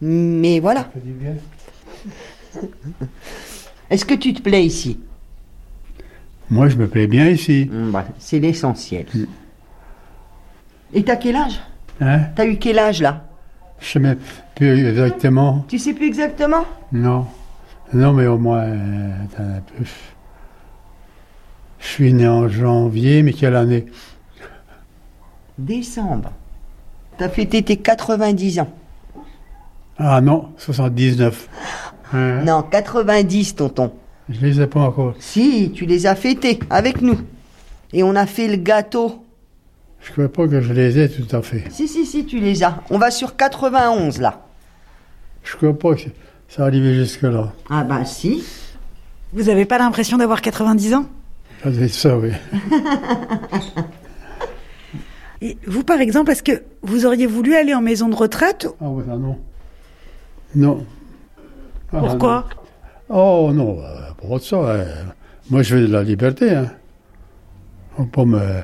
Mais 0.00 0.60
voilà. 0.60 0.90
Est-ce 3.90 4.06
que 4.06 4.14
tu 4.14 4.32
te 4.32 4.40
plais 4.40 4.64
ici? 4.64 4.98
Moi, 6.48 6.70
je 6.70 6.76
me 6.76 6.88
plais 6.88 7.06
bien 7.06 7.28
ici. 7.28 7.68
C'est 8.18 8.38
l'essentiel. 8.38 9.04
Et 10.94 11.04
t'as 11.04 11.16
quel 11.16 11.36
âge? 11.36 11.60
Hein? 12.00 12.20
T'as 12.34 12.46
eu 12.46 12.56
quel 12.56 12.78
âge 12.78 13.02
là? 13.02 13.28
Je 13.82 13.88
sais 13.90 13.98
même 13.98 14.18
plus 14.54 14.88
exactement. 14.88 15.64
Tu 15.68 15.78
sais 15.78 15.92
plus 15.92 16.06
exactement? 16.06 16.64
Non. 16.92 17.26
Non, 17.92 18.12
mais 18.12 18.26
au 18.26 18.38
moins, 18.38 18.60
euh. 18.60 19.10
Je 21.78 21.86
suis 21.86 22.12
né 22.14 22.28
en 22.28 22.48
janvier, 22.48 23.22
mais 23.22 23.32
quelle 23.32 23.56
année? 23.56 23.86
Décembre. 25.58 26.32
T'as 27.18 27.28
fêté 27.28 27.62
tes 27.62 27.76
90 27.76 28.60
ans. 28.60 28.72
Ah 29.98 30.20
non, 30.20 30.48
79. 30.56 31.48
Hein? 32.14 32.44
Non, 32.44 32.62
90, 32.62 33.56
tonton. 33.56 33.92
Je 34.28 34.40
les 34.40 34.60
ai 34.60 34.66
pas 34.66 34.80
encore. 34.80 35.14
Si, 35.18 35.72
tu 35.74 35.86
les 35.86 36.06
as 36.06 36.14
fêtés 36.14 36.60
avec 36.70 37.02
nous. 37.02 37.18
Et 37.92 38.02
on 38.02 38.14
a 38.14 38.26
fait 38.26 38.48
le 38.48 38.56
gâteau. 38.56 39.21
Je 40.02 40.12
crois 40.12 40.28
pas 40.28 40.48
que 40.48 40.60
je 40.60 40.72
les 40.72 40.98
ai 40.98 41.08
tout 41.08 41.34
à 41.34 41.42
fait. 41.42 41.64
Si, 41.70 41.86
si, 41.88 42.04
si, 42.06 42.26
tu 42.26 42.38
les 42.40 42.62
as. 42.64 42.82
On 42.90 42.98
va 42.98 43.10
sur 43.10 43.36
91 43.36 44.20
là. 44.20 44.42
Je 45.44 45.56
crois 45.56 45.78
pas 45.78 45.94
que 45.94 46.02
ça 46.48 46.64
arrivé 46.64 46.94
jusque-là. 46.94 47.52
Ah 47.70 47.84
bah 47.84 48.04
si. 48.04 48.42
Vous 49.32 49.48
avez 49.48 49.64
pas 49.64 49.78
l'impression 49.78 50.18
d'avoir 50.18 50.40
90 50.42 50.94
ans? 50.94 51.06
Ça 51.62 51.70
doit 51.70 51.82
être 51.84 51.94
ça, 51.94 52.18
oui. 52.18 52.30
Et 55.40 55.56
vous, 55.66 55.82
par 55.82 56.00
exemple, 56.00 56.30
est-ce 56.30 56.42
que 56.42 56.62
vous 56.82 57.04
auriez 57.06 57.26
voulu 57.26 57.54
aller 57.56 57.74
en 57.74 57.80
maison 57.80 58.08
de 58.08 58.14
retraite 58.14 58.68
Ah 58.80 58.84
oui, 58.88 59.02
ça 59.06 59.16
non. 59.16 59.38
Non. 60.54 60.86
Ah, 61.92 61.98
Pourquoi? 62.00 62.46
non. 63.10 63.16
Oh 63.16 63.50
non, 63.52 63.78
euh, 63.82 64.10
pour 64.18 64.40
ça. 64.40 64.56
euh, 64.56 64.84
moi, 65.50 65.62
je 65.62 65.76
veux 65.76 65.86
de 65.88 65.92
la 65.92 66.02
liberté. 66.02 66.50
Hein. 66.54 66.70
Faut 67.96 68.04
pas 68.04 68.24
me 68.24 68.62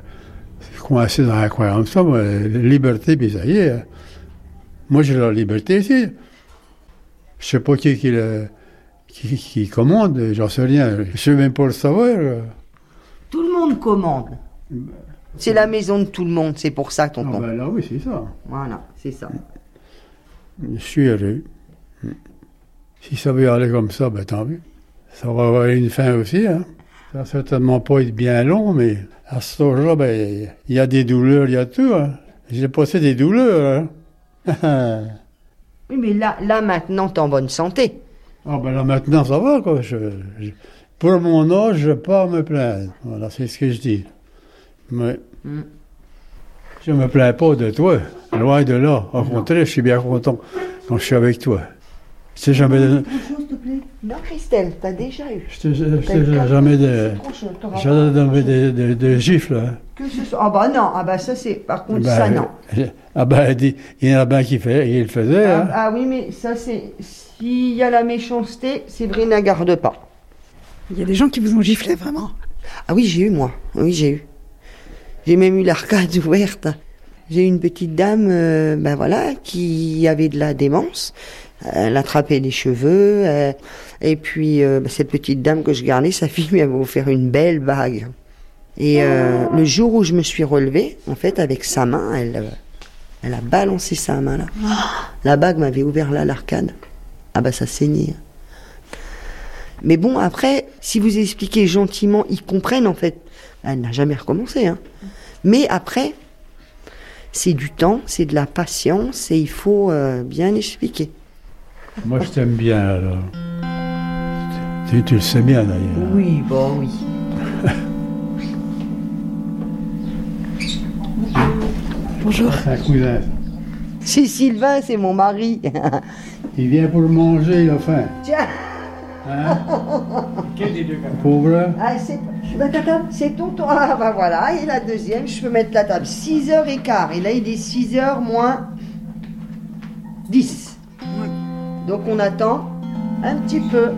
coincer 0.89 1.25
dans 1.25 1.35
un 1.35 1.49
coin 1.49 1.73
comme 1.75 1.87
ça. 1.87 2.03
Moi, 2.03 2.23
liberté, 2.47 3.17
puis 3.17 3.31
ça 3.31 3.45
y 3.45 3.57
est. 3.59 3.71
hein. 3.71 3.83
Moi, 4.91 5.03
j'ai 5.03 5.15
la 5.15 5.31
liberté 5.31 5.79
ici. 5.79 6.07
Je 7.39 7.47
sais 7.47 7.61
pas 7.61 7.77
qui, 7.77 7.97
qui, 7.99 8.11
le- 8.11 8.49
qui, 9.07 9.37
qui 9.37 9.69
commande, 9.69 10.19
j'en 10.33 10.49
sais 10.49 10.65
rien. 10.65 10.97
Je 11.13 11.17
sais 11.19 11.35
même 11.35 11.53
pas 11.53 11.67
le 11.67 11.73
savoir. 11.73 12.17
Tout 13.31 13.43
le 13.43 13.53
monde 13.53 13.79
commande. 13.79 14.31
C'est 15.37 15.53
la 15.53 15.67
maison 15.67 15.99
de 16.01 16.05
tout 16.05 16.25
le 16.25 16.31
monde, 16.31 16.55
c'est 16.57 16.71
pour 16.73 16.91
ça, 16.91 17.05
Ah, 17.05 17.09
tonton. 17.11 17.39
ben 17.39 17.53
là, 17.57 17.69
oui, 17.69 17.87
c'est 17.89 18.01
ça. 18.01 18.25
Voilà, 18.47 18.83
c'est 18.97 19.13
ça. 19.13 19.29
Je 20.75 20.79
suis 20.81 21.07
heureux. 21.07 21.45
Si 23.01 23.15
ça 23.17 23.33
veut 23.33 23.49
aller 23.51 23.71
comme 23.71 23.91
ça, 23.91 24.11
ben 24.11 24.25
tant 24.25 24.45
mieux. 24.45 24.61
Ça 25.13 25.29
va 25.29 25.47
avoir 25.47 25.67
une 25.67 25.91
fin 25.91 26.15
aussi. 26.15 26.47
Hein. 26.47 26.65
Ça 27.13 27.19
va 27.21 27.25
certainement 27.25 27.81
pas 27.81 28.01
être 28.03 28.15
bien 28.15 28.45
long, 28.45 28.73
mais 28.73 28.99
à 29.27 29.41
ce 29.41 29.63
âge-là, 29.63 29.97
ben, 29.97 30.49
il 30.69 30.75
y 30.75 30.79
a 30.79 30.87
des 30.87 31.05
douleurs, 31.05 31.47
il 31.47 31.53
y 31.53 31.57
a 31.57 31.65
tout. 31.67 31.93
Hein. 31.95 32.11
J'ai 32.51 32.69
passé 32.69 33.01
des 33.01 33.15
douleurs. 33.15 33.85
Hein. 34.63 35.05
Oui, 35.91 35.97
mais 35.97 36.13
là, 36.13 36.37
là 36.43 36.61
maintenant, 36.61 37.09
t'es 37.09 37.19
en 37.21 37.31
bonne 37.31 37.49
santé. 37.49 37.95
ah 38.47 38.59
ben 38.63 38.73
là 38.73 38.85
maintenant, 38.85 39.25
ça 39.25 39.39
va. 39.39 39.63
Quoi. 39.63 39.81
Je, 39.81 39.97
je- 40.39 40.51
pour 40.99 41.19
mon 41.19 41.51
âge, 41.51 41.79
je 41.79 41.89
ne 41.89 41.95
pas 41.95 42.27
me 42.27 42.43
plaindre. 42.45 42.93
Voilà, 43.05 43.31
c'est 43.31 43.47
ce 43.47 43.59
que 43.59 43.71
je 43.71 43.81
dis. 43.81 44.05
Mais 44.91 45.19
Mm. 45.47 45.61
je 46.87 46.93
me 46.93 47.09
plains 47.09 47.33
pas 47.33 47.55
de 47.55 47.71
toi. 47.71 48.01
Loin 48.39 48.65
de 48.65 48.75
là. 48.75 49.07
Au 49.15 49.23
contraire, 49.23 49.65
je 49.65 49.71
suis 49.71 49.81
bien 49.81 49.99
content 49.99 50.39
quand 50.87 50.99
je 50.99 51.05
suis 51.05 51.15
avec 51.15 51.39
toi. 51.39 51.63
C'est 52.35 52.53
jamais... 52.53 52.79
Non, 54.05 54.15
Christelle, 54.23 54.75
t'as 54.81 54.93
déjà 54.93 55.25
eu. 55.33 55.43
Je 55.49 55.59
te, 55.69 55.75
jamais 55.75 56.77
de, 56.77 57.11
C'est 57.15 57.19
trop 57.21 57.33
chaud, 57.35 57.47
t'auras 57.61 57.79
jamais 57.81 58.07
pas- 58.07 58.11
donné 58.11 58.43
de, 58.43 58.71
de, 58.71 58.95
de 58.95 59.17
gifles. 59.19 59.57
Hein. 59.57 59.77
Que 59.97 60.09
ce 60.09 60.25
soit. 60.25 60.39
Ah 60.41 60.51
bah 60.51 60.69
non, 60.69 60.91
ah 60.95 61.03
bah 61.03 61.19
ça 61.19 61.35
c'est. 61.35 61.55
Par 61.55 61.85
contre, 61.85 62.03
Ben, 62.05 62.17
ça 62.17 62.31
non. 62.31 62.47
euh, 62.79 62.87
Ah 63.17 63.25
ben, 63.25 63.51
il 63.51 63.57
dit- 63.57 63.77
il 64.01 64.11
y 64.11 64.15
en 64.17 64.21
a 64.21 64.25
bien 64.25 64.45
qui 64.45 64.61
fait, 64.61 64.89
il 64.89 65.03
le 65.03 65.09
faisait. 65.09 65.45
Ah, 65.47 65.61
Hein. 65.63 65.69
ah 65.73 65.91
oui, 65.93 66.07
mais 66.07 66.31
ça 66.31 66.55
c'est. 66.55 66.93
S'il 67.01 67.75
y 67.75 67.83
a 67.83 67.91
la 67.91 68.05
méchanceté, 68.05 68.85
c'est 68.87 69.07
vrai, 69.07 69.27
n'a 69.27 69.43
garde 69.43 69.75
pas. 69.75 70.09
Il 70.93 70.99
y 71.01 71.03
a 71.03 71.05
des 71.05 71.15
gens 71.17 71.29
qui 71.29 71.41
vous 71.41 71.57
ont 71.57 71.61
giflé, 71.63 71.97
vraiment. 71.97 72.31
Ah 72.87 72.95
oui, 72.95 73.05
j'ai 73.05 73.23
eu 73.23 73.31
moi. 73.31 73.51
Oui, 73.75 73.93
j'ai 73.93 74.11
eu. 74.11 74.27
J'ai 75.27 75.35
même 75.37 75.59
eu 75.59 75.65
l'arcade 75.65 76.17
ouverte. 76.25 76.69
J'ai 77.31 77.43
eu 77.43 77.47
une 77.47 77.59
petite 77.61 77.97
dame, 77.97 78.29
euh, 78.31 78.77
ben 78.77 78.95
voilà, 78.95 79.35
qui 79.43 80.07
avait 80.07 80.29
de 80.29 80.39
la 80.39 80.55
démence. 80.55 81.13
Elle 81.65 81.97
attrapait 81.97 82.41
les 82.41 82.51
cheveux. 82.51 83.23
euh, 83.27 83.53
et 84.01 84.17
puis, 84.17 84.63
euh, 84.63 84.81
ben, 84.81 84.89
cette 84.89 85.11
petite 85.11 85.43
dame 85.43 85.63
que 85.63 85.73
je 85.73 85.83
gardais, 85.83 86.13
sa 86.13 86.29
fille 86.35 86.49
lui 86.49 86.61
avait 86.61 86.75
offert 86.75 87.09
une 87.09 87.31
belle 87.31 87.59
bague. 87.61 88.09
Et 88.77 89.03
euh, 89.03 89.47
le 89.53 89.65
jour 89.65 89.93
où 89.93 90.05
je 90.05 90.13
me 90.13 90.23
suis 90.23 90.45
relevée, 90.45 90.99
en 91.09 91.17
fait, 91.17 91.41
avec 91.41 91.65
sa 91.65 91.85
main, 91.85 92.15
elle, 92.15 92.37
euh, 92.37 92.51
elle 93.25 93.35
a 93.35 93.41
balancé 93.41 93.97
sa 93.97 94.21
main 94.21 94.39
là. 94.39 94.47
La 95.25 95.37
bague 95.37 95.59
m'avait 95.59 95.83
ouvert 95.83 96.13
là 96.13 96.25
l'arcade. 96.25 96.73
Ah 97.35 97.41
bah 97.41 97.51
ça 97.51 97.67
saignait. 97.67 98.15
Mais 99.83 99.97
bon, 99.97 100.17
après, 100.19 100.69
si 100.81 101.01
vous 101.01 101.19
expliquez 101.19 101.67
gentiment, 101.67 102.25
ils 102.31 102.43
comprennent 102.43 102.87
en 102.87 102.95
fait. 102.95 103.21
Elle 103.65 103.81
n'a 103.81 103.91
jamais 103.91 104.15
recommencé. 104.15 104.69
Hein. 104.69 104.79
Mais 105.43 105.67
après, 105.69 106.15
c'est 107.33 107.53
du 107.53 107.71
temps, 107.71 108.01
c'est 108.07 108.27
de 108.27 108.35
la 108.35 108.47
patience 108.47 109.31
et 109.33 109.39
il 109.39 109.49
faut 109.49 109.91
euh, 109.91 110.23
bien 110.23 110.55
expliquer. 110.55 111.11
Moi, 112.07 112.21
je 112.21 112.29
t'aime 112.29 112.55
bien, 112.55 112.79
alors. 112.81 113.19
Tu, 114.89 115.03
tu 115.03 115.15
le 115.15 115.21
sais 115.21 115.43
bien, 115.43 115.65
d'ailleurs. 115.65 116.11
Oui, 116.15 116.43
bon, 116.49 116.79
oui. 116.81 116.89
Bonjour. 122.25 122.53
C'est 122.53 122.71
un 122.71 122.77
cousin. 122.77 123.21
C'est 124.01 124.27
Sylvain, 124.27 124.81
c'est 124.83 124.97
mon 124.97 125.13
mari. 125.13 125.61
Il 126.57 126.69
vient 126.69 126.89
pour 126.89 127.03
manger, 127.03 127.65
il 127.65 127.71
a 127.71 127.79
faim. 127.79 128.05
Tiens, 128.23 128.47
Hein? 129.31 129.59
Pauvre. 131.23 131.69
ah, 131.79 131.99
c'est, 131.99 132.19
je 132.43 132.53
peux 132.53 132.59
mettre 132.65 132.79
la 132.79 132.83
table 132.83 133.05
C'est 133.11 133.37
tonton. 133.37 133.65
Ah, 133.69 133.95
bah 133.99 134.13
voilà, 134.15 134.55
et 134.55 134.65
la 134.65 134.81
deuxième, 134.81 135.29
je 135.29 135.43
peux 135.43 135.51
mettre 135.51 135.69
la 135.75 135.85
table. 135.85 136.07
6h15. 136.07 137.13
Et 137.15 137.21
là, 137.21 137.31
il 137.33 137.47
est 137.47 137.57
6h 137.63 138.23
moins 138.25 138.69
10. 140.31 140.68
Donc, 141.89 142.03
on 142.07 142.19
attend 142.19 142.71
un 143.25 143.37
petit 143.37 143.61
peu. 143.61 143.93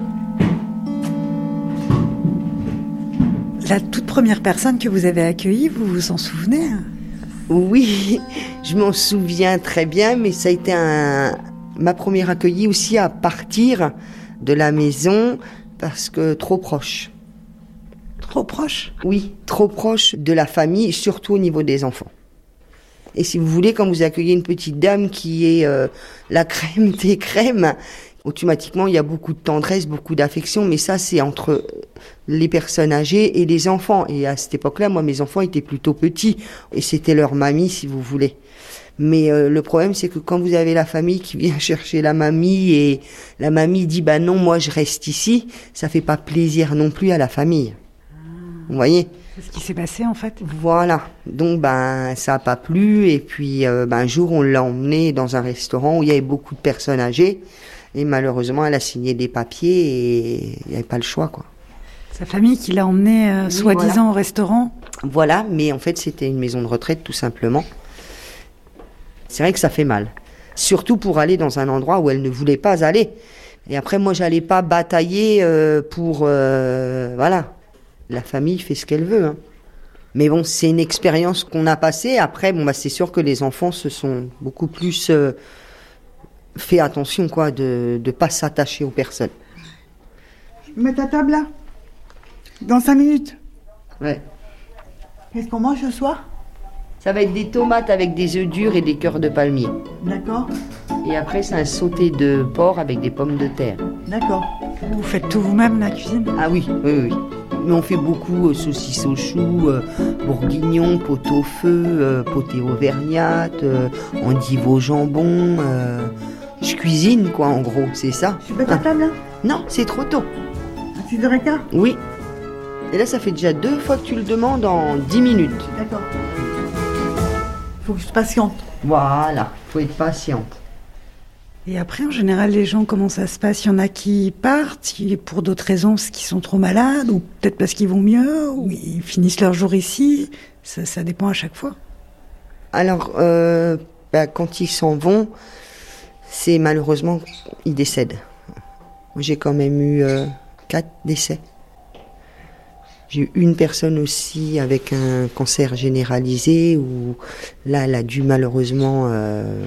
La 3.68 3.80
toute 3.80 4.06
première 4.06 4.42
personne 4.42 4.78
que 4.78 4.88
vous 4.88 5.06
avez 5.06 5.22
accueillie, 5.22 5.68
vous 5.68 5.86
vous 5.86 6.12
en 6.12 6.16
souvenez 6.16 6.66
hein 6.66 6.84
Oui, 7.48 8.20
je 8.62 8.76
m'en 8.76 8.92
souviens 8.92 9.58
très 9.58 9.86
bien, 9.86 10.14
mais 10.14 10.30
ça 10.30 10.50
a 10.50 10.52
été 10.52 10.72
un, 10.72 11.36
ma 11.76 11.92
première 11.92 12.30
accueillie 12.30 12.68
aussi 12.68 12.96
à 12.96 13.08
partir 13.08 13.90
de 14.40 14.52
la 14.52 14.70
maison 14.70 15.40
parce 15.78 16.10
que 16.10 16.34
trop 16.34 16.58
proche. 16.58 17.10
Trop 18.20 18.44
proche? 18.44 18.92
Oui, 19.02 19.34
trop 19.46 19.66
proche 19.66 20.14
de 20.14 20.32
la 20.32 20.46
famille, 20.46 20.92
surtout 20.92 21.34
au 21.34 21.38
niveau 21.38 21.64
des 21.64 21.82
enfants. 21.82 22.10
Et 23.14 23.24
si 23.24 23.38
vous 23.38 23.46
voulez, 23.46 23.72
quand 23.72 23.88
vous 23.88 24.02
accueillez 24.02 24.32
une 24.32 24.42
petite 24.42 24.78
dame 24.78 25.10
qui 25.10 25.46
est 25.46 25.66
euh, 25.66 25.88
la 26.30 26.44
crème 26.44 26.90
des 27.02 27.18
crèmes, 27.18 27.74
automatiquement 28.24 28.86
il 28.86 28.94
y 28.94 28.98
a 28.98 29.02
beaucoup 29.02 29.32
de 29.32 29.38
tendresse, 29.38 29.86
beaucoup 29.86 30.14
d'affection, 30.14 30.64
mais 30.64 30.76
ça 30.76 30.98
c'est 30.98 31.20
entre 31.20 31.64
les 32.28 32.48
personnes 32.48 32.92
âgées 32.92 33.40
et 33.40 33.46
les 33.46 33.68
enfants. 33.68 34.06
Et 34.08 34.26
à 34.26 34.36
cette 34.36 34.54
époque-là, 34.54 34.88
moi 34.88 35.02
mes 35.02 35.20
enfants 35.20 35.40
étaient 35.40 35.60
plutôt 35.60 35.94
petits 35.94 36.36
et 36.72 36.80
c'était 36.80 37.14
leur 37.14 37.34
mamie, 37.34 37.68
si 37.68 37.86
vous 37.86 38.00
voulez. 38.00 38.36
Mais 38.98 39.30
euh, 39.30 39.48
le 39.48 39.62
problème, 39.62 39.94
c'est 39.94 40.08
que 40.08 40.18
quand 40.18 40.38
vous 40.38 40.54
avez 40.54 40.74
la 40.74 40.84
famille 40.84 41.20
qui 41.20 41.36
vient 41.38 41.58
chercher 41.58 42.02
la 42.02 42.12
mamie 42.12 42.72
et 42.72 43.00
la 43.38 43.50
mamie 43.50 43.86
dit 43.86 44.02
bah 44.02 44.18
non, 44.18 44.36
moi 44.36 44.58
je 44.58 44.70
reste 44.70 45.06
ici, 45.06 45.48
ça 45.72 45.88
fait 45.88 46.00
pas 46.02 46.16
plaisir 46.16 46.74
non 46.74 46.90
plus 46.90 47.10
à 47.10 47.18
la 47.18 47.28
famille. 47.28 47.74
Vous 48.70 48.76
voyez 48.76 49.08
C'est 49.34 49.46
ce 49.46 49.50
qui 49.50 49.60
s'est 49.60 49.74
passé 49.74 50.06
en 50.06 50.14
fait. 50.14 50.34
Voilà. 50.40 51.02
Donc 51.26 51.60
ben 51.60 52.14
ça 52.14 52.34
a 52.34 52.38
pas 52.38 52.54
plu 52.54 53.08
et 53.08 53.18
puis 53.18 53.66
euh, 53.66 53.84
ben, 53.84 53.98
un 53.98 54.06
jour 54.06 54.30
on 54.30 54.42
l'a 54.42 54.62
emmené 54.62 55.12
dans 55.12 55.34
un 55.34 55.40
restaurant 55.40 55.98
où 55.98 56.02
il 56.04 56.08
y 56.08 56.12
avait 56.12 56.20
beaucoup 56.20 56.54
de 56.54 56.60
personnes 56.60 57.00
âgées 57.00 57.40
et 57.96 58.04
malheureusement 58.04 58.64
elle 58.64 58.74
a 58.74 58.80
signé 58.80 59.12
des 59.12 59.26
papiers 59.26 59.80
et 59.80 60.58
il 60.66 60.68
n'y 60.68 60.74
avait 60.74 60.84
pas 60.84 60.98
le 60.98 61.02
choix 61.02 61.26
quoi. 61.26 61.44
Sa 62.12 62.26
famille 62.26 62.56
qui 62.58 62.70
l'a 62.70 62.86
emmené 62.86 63.28
euh, 63.32 63.44
Oui, 63.46 63.52
soi-disant 63.52 63.92
voilà. 63.92 64.10
au 64.10 64.12
restaurant. 64.12 64.74
Voilà, 65.02 65.44
mais 65.50 65.72
en 65.72 65.78
fait, 65.78 65.96
c'était 65.96 66.28
une 66.28 66.38
maison 66.38 66.60
de 66.60 66.66
retraite, 66.66 67.02
tout 67.02 67.14
simplement. 67.14 67.64
C'est 69.28 69.42
vrai 69.42 69.54
que 69.54 69.58
ça 69.58 69.70
fait 69.70 69.84
mal. 69.84 70.08
Surtout 70.54 70.98
pour 70.98 71.18
aller 71.18 71.38
dans 71.38 71.58
un 71.58 71.68
endroit 71.70 71.98
où 71.98 72.10
elle 72.10 72.20
ne 72.20 72.28
voulait 72.28 72.58
pas 72.58 72.84
aller. 72.84 73.08
Et 73.70 73.76
après, 73.78 73.98
moi, 73.98 74.12
j'allais 74.12 74.42
pas 74.42 74.60
batailler 74.60 75.42
euh, 75.42 75.80
pour... 75.80 76.18
voilà. 76.18 77.54
La 78.10 78.22
famille 78.22 78.58
fait 78.58 78.74
ce 78.74 78.84
qu'elle 78.84 79.04
veut. 79.04 79.24
hein. 79.24 79.36
Mais 80.14 80.28
bon, 80.28 80.42
c'est 80.42 80.68
une 80.68 80.80
expérience 80.80 81.44
qu'on 81.44 81.66
a 81.68 81.76
passée. 81.76 82.18
Après, 82.18 82.52
bon, 82.52 82.64
bah, 82.64 82.72
c'est 82.72 82.88
sûr 82.88 83.12
que 83.12 83.20
les 83.20 83.42
enfants 83.44 83.70
se 83.70 83.88
sont 83.88 84.28
beaucoup 84.40 84.66
plus 84.66 85.08
euh, 85.10 85.32
fait 86.56 86.80
attention, 86.80 87.28
quoi, 87.28 87.52
de 87.52 88.00
ne 88.04 88.10
pas 88.10 88.28
s'attacher 88.28 88.82
aux 88.84 88.90
personnes. 88.90 89.30
Mets 90.76 90.94
ta 90.94 91.06
table 91.06 91.30
là. 91.30 91.46
Dans 92.60 92.80
cinq 92.80 92.96
minutes. 92.96 93.36
Ouais. 94.00 94.20
Qu'est-ce 95.32 95.48
qu'on 95.48 95.60
mange 95.60 95.80
ce 95.80 95.90
soir? 95.92 96.28
Ça 96.98 97.12
va 97.12 97.22
être 97.22 97.32
des 97.32 97.48
tomates 97.50 97.88
avec 97.88 98.14
des 98.14 98.36
œufs 98.36 98.46
durs 98.48 98.74
et 98.76 98.82
des 98.82 98.96
cœurs 98.96 99.20
de 99.20 99.28
palmier. 99.28 99.68
D'accord. 100.04 100.48
Et 101.08 101.16
après, 101.16 101.42
c'est 101.42 101.54
un 101.54 101.64
sauté 101.64 102.10
de 102.10 102.42
porc 102.42 102.78
avec 102.78 103.00
des 103.00 103.10
pommes 103.10 103.36
de 103.36 103.46
terre. 103.46 103.76
D'accord. 104.08 104.44
Vous 104.92 105.02
faites 105.02 105.28
tout 105.28 105.40
vous-même 105.40 105.78
la 105.78 105.90
cuisine? 105.90 106.26
Ah 106.38 106.50
oui, 106.50 106.66
oui, 106.84 106.92
oui. 107.08 107.14
Mais 107.64 107.72
on 107.72 107.82
fait 107.82 107.96
beaucoup 107.96 108.48
euh, 108.48 108.54
saucisses 108.54 109.04
au 109.06 109.16
chou, 109.16 109.68
euh, 109.68 109.82
bourguignon, 110.26 110.98
pot 110.98 111.20
au 111.30 111.42
feu, 111.42 111.84
euh, 111.86 112.22
poté 112.22 112.60
auvergnate, 112.60 113.64
endive 114.24 114.68
au 114.68 114.80
jambon. 114.80 115.56
je 116.62 116.74
cuisine, 116.74 117.30
quoi, 117.30 117.48
en 117.48 117.60
gros, 117.60 117.86
c'est 117.94 118.12
ça. 118.12 118.38
Tu 118.46 118.52
mets 118.54 118.64
ta 118.64 118.78
table 118.78 119.00
là 119.00 119.06
Non, 119.44 119.64
c'est 119.68 119.84
trop 119.84 120.04
tôt. 120.04 120.22
À 120.76 121.14
6h15 121.14 121.58
Oui. 121.72 121.96
Et 122.92 122.98
là, 122.98 123.06
ça 123.06 123.18
fait 123.18 123.30
déjà 123.30 123.52
deux 123.52 123.78
fois 123.78 123.96
que 123.96 124.04
tu 124.04 124.14
le 124.14 124.22
demandes 124.22 124.64
en 124.64 124.96
dix 124.96 125.20
minutes. 125.20 125.64
D'accord. 125.78 126.02
Faut 127.86 127.94
que 127.94 128.00
je 128.00 128.08
patiente. 128.08 128.54
Voilà, 128.84 129.50
faut 129.68 129.78
être 129.78 129.94
patiente. 129.96 130.59
Et 131.66 131.78
après, 131.78 132.06
en 132.06 132.10
général, 132.10 132.50
les 132.50 132.64
gens, 132.64 132.84
comment 132.84 133.08
ça 133.08 133.26
se 133.26 133.38
passe? 133.38 133.64
Il 133.64 133.68
y 133.68 133.70
en 133.70 133.78
a 133.78 133.88
qui 133.88 134.32
partent 134.42 134.94
pour 135.24 135.42
d'autres 135.42 135.64
raisons, 135.64 135.90
parce 135.90 136.10
qu'ils 136.10 136.26
sont 136.26 136.40
trop 136.40 136.58
malades, 136.58 137.10
ou 137.10 137.20
peut-être 137.40 137.58
parce 137.58 137.74
qu'ils 137.74 137.88
vont 137.88 138.00
mieux, 138.00 138.50
ou 138.50 138.70
ils 138.70 139.02
finissent 139.02 139.40
leur 139.40 139.52
jour 139.52 139.74
ici. 139.74 140.30
Ça, 140.62 140.86
ça 140.86 141.04
dépend 141.04 141.28
à 141.28 141.32
chaque 141.32 141.54
fois. 141.54 141.76
Alors, 142.72 143.12
euh, 143.18 143.76
bah, 144.12 144.26
quand 144.26 144.60
ils 144.60 144.68
s'en 144.68 144.96
vont, 144.96 145.28
c'est 146.30 146.58
malheureusement, 146.58 147.20
ils 147.64 147.74
décèdent. 147.74 148.18
J'ai 149.16 149.36
quand 149.36 149.52
même 149.52 149.80
eu 149.80 150.02
euh, 150.02 150.24
quatre 150.68 150.88
décès. 151.04 151.40
J'ai 153.08 153.22
eu 153.22 153.30
une 153.34 153.56
personne 153.56 153.98
aussi 153.98 154.60
avec 154.60 154.92
un 154.92 155.26
cancer 155.34 155.74
généralisé 155.74 156.76
où 156.76 157.16
là, 157.66 157.84
elle 157.84 157.96
a 157.96 158.04
dû 158.04 158.22
malheureusement, 158.22 159.08
euh, 159.08 159.66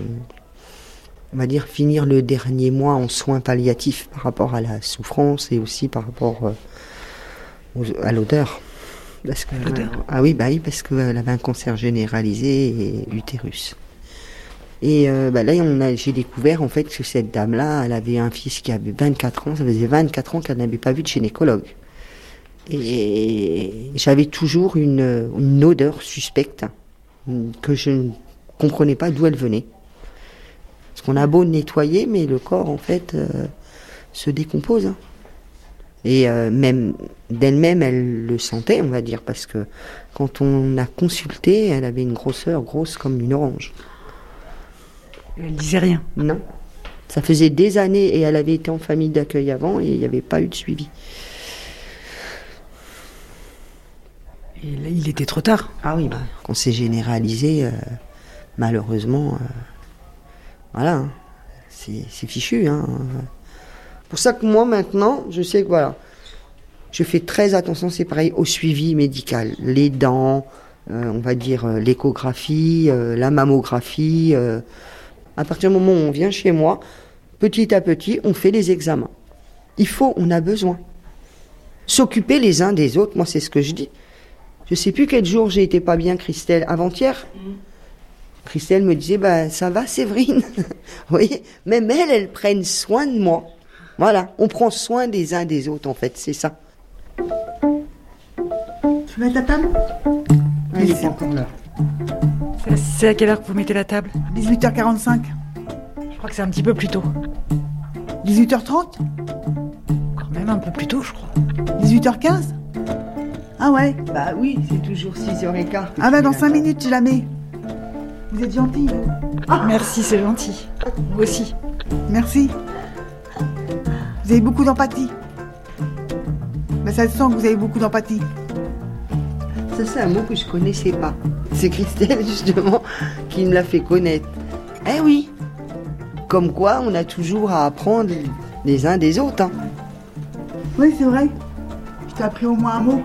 on 1.34 1.38
va 1.38 1.48
dire, 1.48 1.66
finir 1.68 2.06
le 2.06 2.22
dernier 2.22 2.72
mois 2.72 2.94
en 2.94 3.08
soins 3.10 3.40
palliatifs 3.40 4.08
par 4.14 4.24
rapport 4.24 4.56
à 4.56 4.62
la 4.62 4.82
souffrance 4.82 5.52
et 5.52 5.60
aussi 5.60 5.88
par 5.88 6.06
rapport 6.06 6.40
euh, 6.46 6.52
aux- 7.80 8.04
à 8.06 8.12
l'odeur. 8.12 8.62
Parce 9.26 9.46
que, 9.46 9.56
L'odeur. 9.64 9.90
ah 10.10 10.22
oui, 10.22 10.34
bah 10.34 10.46
oui, 10.50 10.60
parce 10.60 10.84
qu'elle 10.84 11.18
avait 11.18 11.32
un 11.32 11.38
cancer 11.38 11.78
généralisé 11.78 12.68
et 12.68 13.16
utérus. 13.16 13.76
Et 14.82 15.10
euh, 15.10 15.32
bah 15.32 15.44
là, 15.44 15.54
on 15.62 15.80
a, 15.80 15.96
j'ai 15.96 16.12
découvert 16.12 16.62
en 16.62 16.68
fait 16.68 16.84
que 16.84 17.04
cette 17.04 17.32
dame-là, 17.32 17.84
elle 17.86 17.94
avait 17.94 18.18
un 18.18 18.30
fils 18.30 18.60
qui 18.60 18.74
avait 18.74 18.92
24 18.92 19.48
ans. 19.48 19.56
Ça 19.56 19.64
faisait 19.64 19.88
24 19.88 20.36
ans 20.36 20.42
qu'elle 20.42 20.58
n'avait 20.58 20.78
pas 20.78 20.92
vu 20.92 21.04
de 21.04 21.08
gynécologue. 21.08 21.64
Et 22.70 23.72
j'avais 23.96 24.26
toujours 24.26 24.76
une, 24.78 25.30
une 25.38 25.64
odeur 25.64 26.02
suspecte 26.02 26.66
que 27.62 27.76
je 27.76 27.90
ne 27.90 28.10
comprenais 28.58 28.96
pas 28.96 29.10
d'où 29.12 29.26
elle 29.26 29.36
venait. 29.38 29.66
Parce 30.94 31.06
qu'on 31.06 31.16
a 31.16 31.26
beau 31.28 31.44
nettoyer, 31.46 32.06
mais 32.06 32.26
le 32.26 32.40
corps 32.40 32.70
en 32.70 32.78
fait 32.78 33.14
euh, 33.16 33.28
se 34.12 34.30
décompose. 34.30 34.88
hein. 34.88 34.96
Et 36.06 36.30
euh, 36.30 36.52
même 36.52 36.94
d'elle-même, 37.30 37.82
elle 37.82 38.26
le 38.26 38.38
sentait, 38.38 38.82
on 38.82 38.90
va 38.90 39.02
dire, 39.02 39.22
parce 39.22 39.46
que 39.46 39.66
quand 40.14 40.42
on 40.42 40.78
a 40.78 40.86
consulté, 40.86 41.70
elle 41.70 41.86
avait 41.86 42.02
une 42.02 42.14
grosseur 42.14 42.62
grosse 42.62 42.98
comme 42.98 43.20
une 43.22 43.34
orange. 43.34 43.74
Elle 45.38 45.56
disait 45.56 45.80
rien. 45.80 46.04
Non. 46.18 46.40
Ça 47.08 47.22
faisait 47.22 47.50
des 47.50 47.78
années 47.78 48.08
et 48.08 48.20
elle 48.22 48.36
avait 48.36 48.56
été 48.56 48.70
en 48.70 48.80
famille 48.80 49.10
d'accueil 49.10 49.50
avant 49.52 49.80
et 49.80 49.86
il 49.86 50.00
n'y 50.00 50.06
avait 50.06 50.22
pas 50.22 50.42
eu 50.42 50.48
de 50.48 50.56
suivi. 50.56 50.90
Et 54.64 54.76
là, 54.78 54.90
il 54.90 55.08
était 55.10 55.26
trop 55.26 55.42
tard. 55.42 55.72
Ah 55.84 55.96
oui, 55.96 56.08
bah, 56.08 56.18
quand 56.44 56.54
c'est 56.54 56.72
généralisé, 56.72 57.66
euh, 57.66 57.72
malheureusement, 58.58 59.34
euh, 59.34 59.46
voilà, 60.74 60.96
hein, 60.96 61.12
c'est 61.70 62.28
fichu. 62.28 62.68
Hein. 62.68 62.86
Pour 64.10 64.20
ça 64.20 64.34
que 64.34 64.46
moi 64.46 64.66
maintenant, 64.66 65.26
je 65.30 65.42
sais 65.42 65.64
que 65.64 65.68
voilà, 65.68 65.96
je 66.92 67.04
fais 67.04 67.20
très 67.20 67.56
attention, 67.56 67.90
c'est 67.90 68.06
pareil, 68.06 68.32
au 68.36 68.46
suivi 68.46 68.94
médical, 68.94 69.56
les 69.60 69.90
dents, 69.90 70.46
euh, 70.92 71.12
on 71.12 71.20
va 71.20 71.34
dire 71.34 71.66
euh, 71.66 71.80
l'échographie, 71.80 72.88
euh, 72.90 73.16
la 73.16 73.32
mammographie. 73.32 74.36
à 75.36 75.46
partir 75.46 75.70
du 75.70 75.76
moment 75.76 75.92
où 75.92 75.96
on 75.96 76.12
vient 76.12 76.30
chez 76.30 76.52
moi, 76.52 76.80
petit 77.40 77.74
à 77.74 77.82
petit, 77.82 78.20
on 78.24 78.34
fait 78.34 78.52
les 78.52 78.70
examens. 78.70 79.10
Il 79.78 79.88
faut, 79.88 80.14
on 80.18 80.30
a 80.30 80.42
besoin. 80.42 80.78
S'occuper 81.88 82.40
les 82.40 82.62
uns 82.62 82.74
des 82.74 82.98
autres, 82.98 83.18
moi 83.18 83.26
c'est 83.26 83.40
ce 83.40 83.50
que 83.50 83.62
je 83.62 83.74
dis. 83.74 83.90
Je 84.70 84.76
sais 84.76 84.92
plus 84.92 85.08
quel 85.08 85.26
jour 85.26 85.50
j'ai 85.50 85.64
été 85.64 85.80
pas 85.80 85.98
bien, 85.98 86.16
Christelle. 86.16 86.64
Avant-hier? 86.68 87.26
Christelle 88.46 88.84
me 88.84 88.96
disait, 88.96 89.18
bah, 89.18 89.50
ça 89.50 89.70
va, 89.70 89.88
Séverine. 89.88 90.42
Vous 90.58 90.64
voyez 91.10 91.44
Même 91.66 91.90
elles, 91.90 92.10
elles 92.12 92.32
prennent 92.32 92.64
soin 92.64 93.06
de 93.08 93.20
moi. 93.20 93.46
Voilà, 93.98 94.34
on 94.38 94.48
prend 94.48 94.70
soin 94.70 95.08
des 95.08 95.34
uns 95.34 95.46
des 95.46 95.70
autres, 95.70 95.90
en 95.90 95.94
fait, 95.94 96.14
c'est 96.18 96.34
ça. 96.34 96.58
Tu 97.18 99.20
mets 99.20 99.32
ta 99.32 99.42
table? 99.44 99.70
Elle 100.76 100.92
est 100.92 101.06
encore 101.06 101.34
là. 101.34 101.48
C'est- 102.76 103.08
à 103.08 103.14
quelle 103.14 103.30
heure 103.30 103.42
que 103.42 103.48
vous 103.48 103.54
mettez 103.54 103.74
la 103.74 103.84
table? 103.84 104.10
18h45. 104.36 105.22
Je 106.12 106.18
crois 106.18 106.30
que 106.30 106.36
c'est 106.36 106.42
un 106.42 106.50
petit 106.50 106.64
peu 106.64 106.74
plus 106.74 106.88
tôt. 106.88 107.04
18h30 108.26 108.98
Quand 110.16 110.30
même 110.32 110.50
un 110.50 110.58
peu 110.58 110.72
plus 110.72 110.88
tôt, 110.88 111.02
je 111.02 111.12
crois. 111.14 111.30
18h15 111.82 112.54
Ah 113.60 113.72
ouais 113.72 113.96
Bah 114.14 114.34
oui, 114.38 114.58
c'est 114.70 114.82
toujours 114.82 115.14
6h15. 115.14 115.86
Ah 116.02 116.12
bah 116.12 116.22
dans 116.22 116.34
5 116.34 116.50
minutes, 116.50 116.84
je 116.84 116.90
la 116.90 117.02
mets. 117.02 117.24
Vous 118.34 118.44
êtes 118.44 118.54
gentil. 118.54 118.88
Merci, 119.68 120.02
c'est 120.04 120.20
gentil. 120.20 120.68
Vous 121.14 121.22
aussi. 121.24 121.54
Merci. 122.10 122.50
Vous 124.26 124.32
avez 124.32 124.42
beaucoup 124.42 124.64
d'empathie. 124.64 125.10
Mais 126.84 126.92
ça 126.92 127.08
se 127.08 127.18
sent 127.18 127.24
que 127.30 127.34
vous 127.40 127.46
avez 127.46 127.56
beaucoup 127.56 127.80
d'empathie. 127.80 128.22
Ça, 129.78 129.86
c'est 129.86 130.02
un 130.02 130.08
mot 130.08 130.22
que 130.28 130.36
je 130.36 130.46
connaissais 130.46 130.92
pas. 130.92 131.14
C'est 131.54 131.70
Christelle, 131.70 132.20
justement, 132.26 132.82
qui 133.30 133.46
me 133.46 133.54
l'a 133.54 133.64
fait 133.64 133.80
connaître. 133.82 134.28
Eh 134.88 135.00
oui 135.00 135.30
Comme 136.28 136.52
quoi, 136.52 136.82
on 136.86 136.94
a 136.96 137.04
toujours 137.04 137.52
à 137.52 137.66
apprendre 137.66 138.12
les 138.66 138.86
uns 138.86 138.98
des 138.98 139.20
autres. 139.20 139.44
hein. 139.44 139.52
Oui, 140.80 140.94
c'est 140.98 141.06
vrai. 141.06 141.28
Je 142.10 142.14
t'ai 142.16 142.24
appris 142.24 142.46
au 142.46 142.56
moins 142.56 142.76
un 142.78 142.80
mot. 142.82 143.02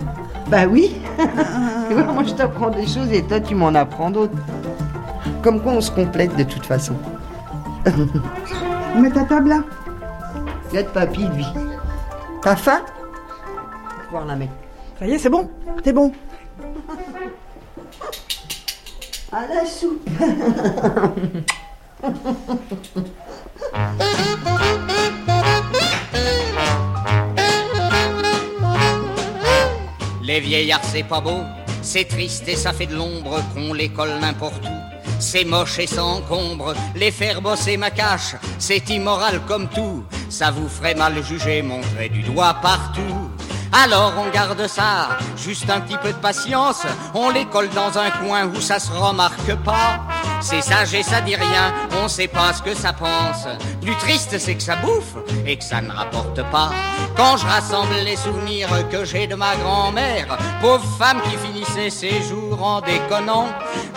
Bah 0.50 0.66
oui 0.68 0.92
Moi, 2.14 2.24
je 2.26 2.32
t'apprends 2.32 2.70
des 2.70 2.86
choses 2.86 3.12
et 3.12 3.22
toi, 3.22 3.38
tu 3.40 3.54
m'en 3.54 3.74
apprends 3.74 4.10
d'autres. 4.10 4.32
Comme 5.42 5.62
quoi, 5.62 5.72
on 5.72 5.80
se 5.80 5.90
complète 5.90 6.34
de 6.36 6.42
toute 6.42 6.66
façon. 6.66 6.94
Mets 8.96 9.10
ta 9.10 9.24
table 9.24 9.50
là. 9.50 9.62
Regarde 10.70 10.88
papy, 10.88 11.26
lui. 11.34 11.46
T'as 12.42 12.56
faim 12.56 12.80
Voir 14.10 14.26
la 14.26 14.36
main. 14.36 14.48
Ça 14.98 15.06
y 15.06 15.12
est, 15.12 15.18
c'est 15.18 15.30
bon 15.30 15.48
C'est 15.84 15.92
bon. 15.92 16.12
À 19.30 19.46
la 19.46 19.66
soupe 19.66 20.08
Les 30.22 30.40
vieillards, 30.40 30.84
c'est 30.84 31.02
pas 31.04 31.20
beau, 31.20 31.40
c'est 31.82 32.06
triste 32.06 32.48
et 32.48 32.56
ça 32.56 32.72
fait 32.72 32.86
de 32.86 32.94
l'ombre 32.94 33.40
qu'on 33.54 33.72
les 33.72 33.88
colle 33.88 34.18
n'importe 34.20 34.64
où. 34.64 34.87
C'est 35.20 35.44
moche 35.44 35.78
et 35.80 35.86
s'encombre, 35.86 36.74
les 36.94 37.10
faire 37.10 37.42
bosser 37.42 37.76
ma 37.76 37.90
cache, 37.90 38.36
c'est 38.58 38.88
immoral 38.88 39.40
comme 39.48 39.68
tout. 39.68 40.04
Ça 40.30 40.50
vous 40.50 40.68
ferait 40.68 40.94
mal 40.94 41.22
juger, 41.24 41.60
montrer 41.62 42.08
du 42.08 42.22
doigt 42.22 42.54
partout. 42.62 43.28
Alors 43.72 44.14
on 44.16 44.30
garde 44.30 44.66
ça, 44.66 45.18
juste 45.36 45.68
un 45.68 45.80
petit 45.80 45.98
peu 45.98 46.08
de 46.08 46.18
patience, 46.18 46.82
on 47.14 47.28
les 47.28 47.44
colle 47.44 47.68
dans 47.70 47.98
un 47.98 48.10
coin 48.10 48.46
où 48.46 48.60
ça 48.60 48.78
se 48.78 48.90
remarque 48.90 49.54
pas. 49.62 50.00
C'est 50.40 50.62
sage 50.62 50.94
et 50.94 51.02
ça 51.02 51.20
dit 51.20 51.36
rien, 51.36 51.74
on 52.02 52.08
sait 52.08 52.28
pas 52.28 52.52
ce 52.52 52.62
que 52.62 52.74
ça 52.74 52.92
pense. 52.92 53.46
Plus 53.82 53.94
triste 53.96 54.38
c'est 54.38 54.54
que 54.54 54.62
ça 54.62 54.76
bouffe 54.76 55.16
et 55.46 55.56
que 55.56 55.64
ça 55.64 55.80
ne 55.80 55.90
rapporte 55.90 56.42
pas. 56.50 56.70
Quand 57.16 57.36
je 57.36 57.46
rassemble 57.46 57.94
les 58.04 58.16
souvenirs 58.16 58.68
que 58.90 59.04
j'ai 59.04 59.26
de 59.26 59.34
ma 59.34 59.54
grand-mère, 59.56 60.38
pauvre 60.60 60.86
femme 60.98 61.20
qui 61.22 61.36
finissait 61.36 61.90
ses 61.90 62.22
jours 62.22 62.62
en 62.62 62.80
déconnant, 62.80 63.48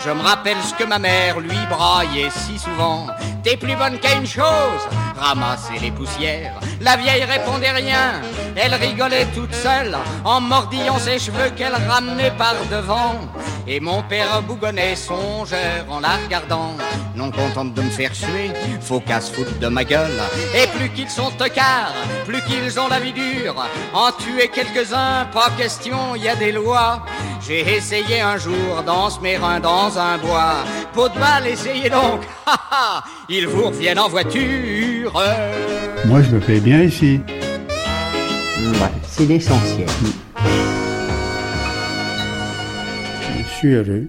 je 0.04 0.10
me 0.10 0.22
rappelle 0.22 0.56
ce 0.62 0.74
que 0.74 0.84
ma 0.84 0.98
mère 0.98 1.40
lui 1.40 1.58
braillait 1.70 2.30
si 2.30 2.58
souvent. 2.58 3.06
T'es 3.42 3.56
plus 3.56 3.76
bonne 3.76 3.98
qu'à 3.98 4.14
une 4.14 4.26
chose, 4.26 4.82
ramasser 5.22 5.78
les 5.80 5.92
poussières. 5.92 6.58
La 6.80 6.96
vieille 6.96 7.24
répondait 7.24 7.70
rien, 7.70 8.20
elle 8.56 8.74
rigolait 8.74 9.26
toute 9.34 9.54
seule 9.54 9.96
en 10.24 10.40
mordillant 10.40 10.98
ses 10.98 11.18
cheveux 11.18 11.50
qu'elle 11.56 11.76
ramenait 11.88 12.32
par 12.32 12.56
devant. 12.70 13.14
Et 13.66 13.78
mon 13.78 14.02
père 14.02 14.42
bougonnait 14.42 14.96
songeur 14.96 15.86
en 15.88 16.00
la 16.00 16.16
regardant, 16.24 16.74
non 17.14 17.30
contente 17.30 17.74
de 17.74 17.82
me 17.82 17.90
faire 17.90 18.12
suer, 18.12 18.50
faut 18.80 18.98
qu'à 18.98 19.20
se 19.20 19.32
foutre 19.32 19.56
de 19.60 19.68
ma 19.68 19.84
gueule. 19.84 20.20
Et 20.54 20.66
plus 20.76 20.88
qu'ils 20.90 21.08
sont 21.08 21.30
tocards, 21.38 21.94
plus 22.26 22.42
qu'ils 22.42 22.80
ont 22.80 22.88
la 22.88 22.98
vie 22.98 23.12
dure, 23.12 23.54
en 23.94 24.10
tuer 24.10 24.48
quelques-uns, 24.48 25.26
pas 25.32 25.50
question, 25.56 26.16
y 26.16 26.28
a 26.28 26.34
des 26.34 26.50
lois. 26.50 27.06
J'ai 27.46 27.60
essayé 27.76 28.20
un 28.20 28.36
jour 28.36 28.82
dans 28.84 29.10
ce 29.10 29.20
mérin 29.20 29.60
dans 29.60 29.96
un 29.96 30.18
bois, 30.18 30.64
peau 30.92 31.08
de 31.08 31.14
balle, 31.14 31.46
essayez 31.46 31.88
donc, 31.88 32.22
ha 32.46 32.58
ha, 32.70 33.04
ils 33.28 33.46
vous 33.46 33.66
reviennent 33.68 34.00
en 34.00 34.08
voiture. 34.08 35.12
Moi, 36.04 36.22
je 36.22 36.30
me 36.30 36.40
fais 36.40 36.58
bien 36.58 36.82
ici. 36.82 37.20
Ouais, 38.58 38.90
c'est 39.06 39.26
l'essentiel. 39.26 39.86
Je 43.62 43.68
suis 43.68 43.76
heureux. 43.76 44.08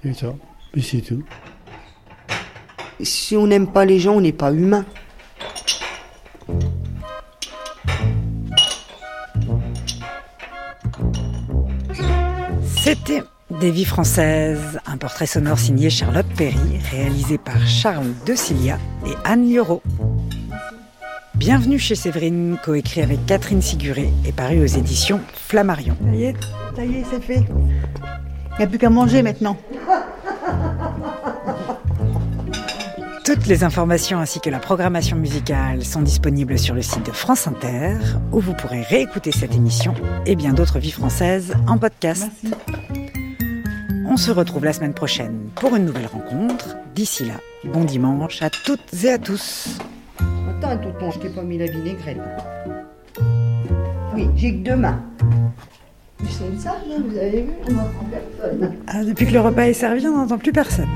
C'est 0.00 0.14
ça. 0.14 0.32
Puis 0.70 0.80
c'est 0.80 1.00
tout. 1.00 1.24
Si 3.00 3.36
on 3.36 3.48
n'aime 3.48 3.66
pas 3.66 3.84
les 3.84 3.98
gens, 3.98 4.12
on 4.12 4.20
n'est 4.20 4.30
pas 4.30 4.52
humain. 4.52 4.84
C'était 12.76 13.24
Des 13.60 13.72
vies 13.72 13.84
françaises, 13.84 14.78
un 14.86 14.98
portrait 14.98 15.26
sonore 15.26 15.58
signé 15.58 15.90
Charlotte 15.90 16.26
Perry, 16.36 16.78
réalisé 16.92 17.38
par 17.38 17.66
Charles 17.66 18.12
De 18.24 18.36
Cilia 18.36 18.78
et 19.04 19.14
Anne 19.24 19.50
Lioro. 19.50 19.82
Bienvenue 21.36 21.78
chez 21.78 21.94
Séverine, 21.94 22.56
coécrit 22.64 23.02
avec 23.02 23.26
Catherine 23.26 23.60
Siguré 23.60 24.10
et 24.24 24.32
paru 24.32 24.62
aux 24.62 24.66
éditions 24.66 25.20
Flammarion. 25.34 25.94
Ça 26.02 26.14
y 26.14 26.24
est, 26.24 26.34
ça 26.74 26.84
y 26.84 26.94
est, 26.96 27.04
c'est 27.10 27.22
fait. 27.22 27.44
Il 27.44 28.58
n'y 28.58 28.64
a 28.64 28.66
plus 28.66 28.78
qu'à 28.78 28.88
manger 28.88 29.22
maintenant. 29.22 29.58
Toutes 33.24 33.46
les 33.46 33.64
informations 33.64 34.18
ainsi 34.18 34.40
que 34.40 34.48
la 34.48 34.58
programmation 34.58 35.16
musicale 35.16 35.84
sont 35.84 36.00
disponibles 36.00 36.58
sur 36.58 36.74
le 36.74 36.80
site 36.80 37.04
de 37.04 37.12
France 37.12 37.46
Inter, 37.46 37.98
où 38.32 38.40
vous 38.40 38.54
pourrez 38.54 38.80
réécouter 38.80 39.30
cette 39.30 39.54
émission 39.54 39.94
et 40.24 40.36
bien 40.36 40.54
d'autres 40.54 40.78
vies 40.78 40.90
françaises 40.90 41.52
en 41.68 41.76
podcast. 41.76 42.30
Merci. 42.42 42.56
On 44.08 44.16
se 44.16 44.30
retrouve 44.30 44.64
la 44.64 44.72
semaine 44.72 44.94
prochaine 44.94 45.50
pour 45.56 45.76
une 45.76 45.84
nouvelle 45.84 46.06
rencontre. 46.06 46.76
D'ici 46.94 47.26
là, 47.26 47.34
bon 47.64 47.84
dimanche 47.84 48.40
à 48.40 48.48
toutes 48.48 49.04
et 49.04 49.10
à 49.10 49.18
tous. 49.18 49.76
Attends, 50.58 50.78
tonton, 50.78 51.10
je 51.10 51.18
t'ai 51.18 51.28
pas 51.28 51.42
mis 51.42 51.58
la 51.58 51.66
vinaigrette. 51.66 52.16
Oui, 54.14 54.28
j'ai 54.36 54.52
que 54.52 54.64
deux 54.64 54.76
mains. 54.76 55.02
Ils 56.22 56.28
sont 56.28 56.44
sages, 56.58 56.72
vous 56.98 57.18
avez 57.18 57.42
vu 57.42 57.50
On 57.68 57.72
n'entend 57.72 58.06
personne. 58.10 58.74
Ah, 58.86 59.04
depuis 59.04 59.26
que 59.26 59.32
le 59.32 59.40
repas 59.40 59.66
est 59.66 59.74
servi, 59.74 60.06
on 60.06 60.16
n'entend 60.16 60.38
plus 60.38 60.52
personne. 60.52 60.88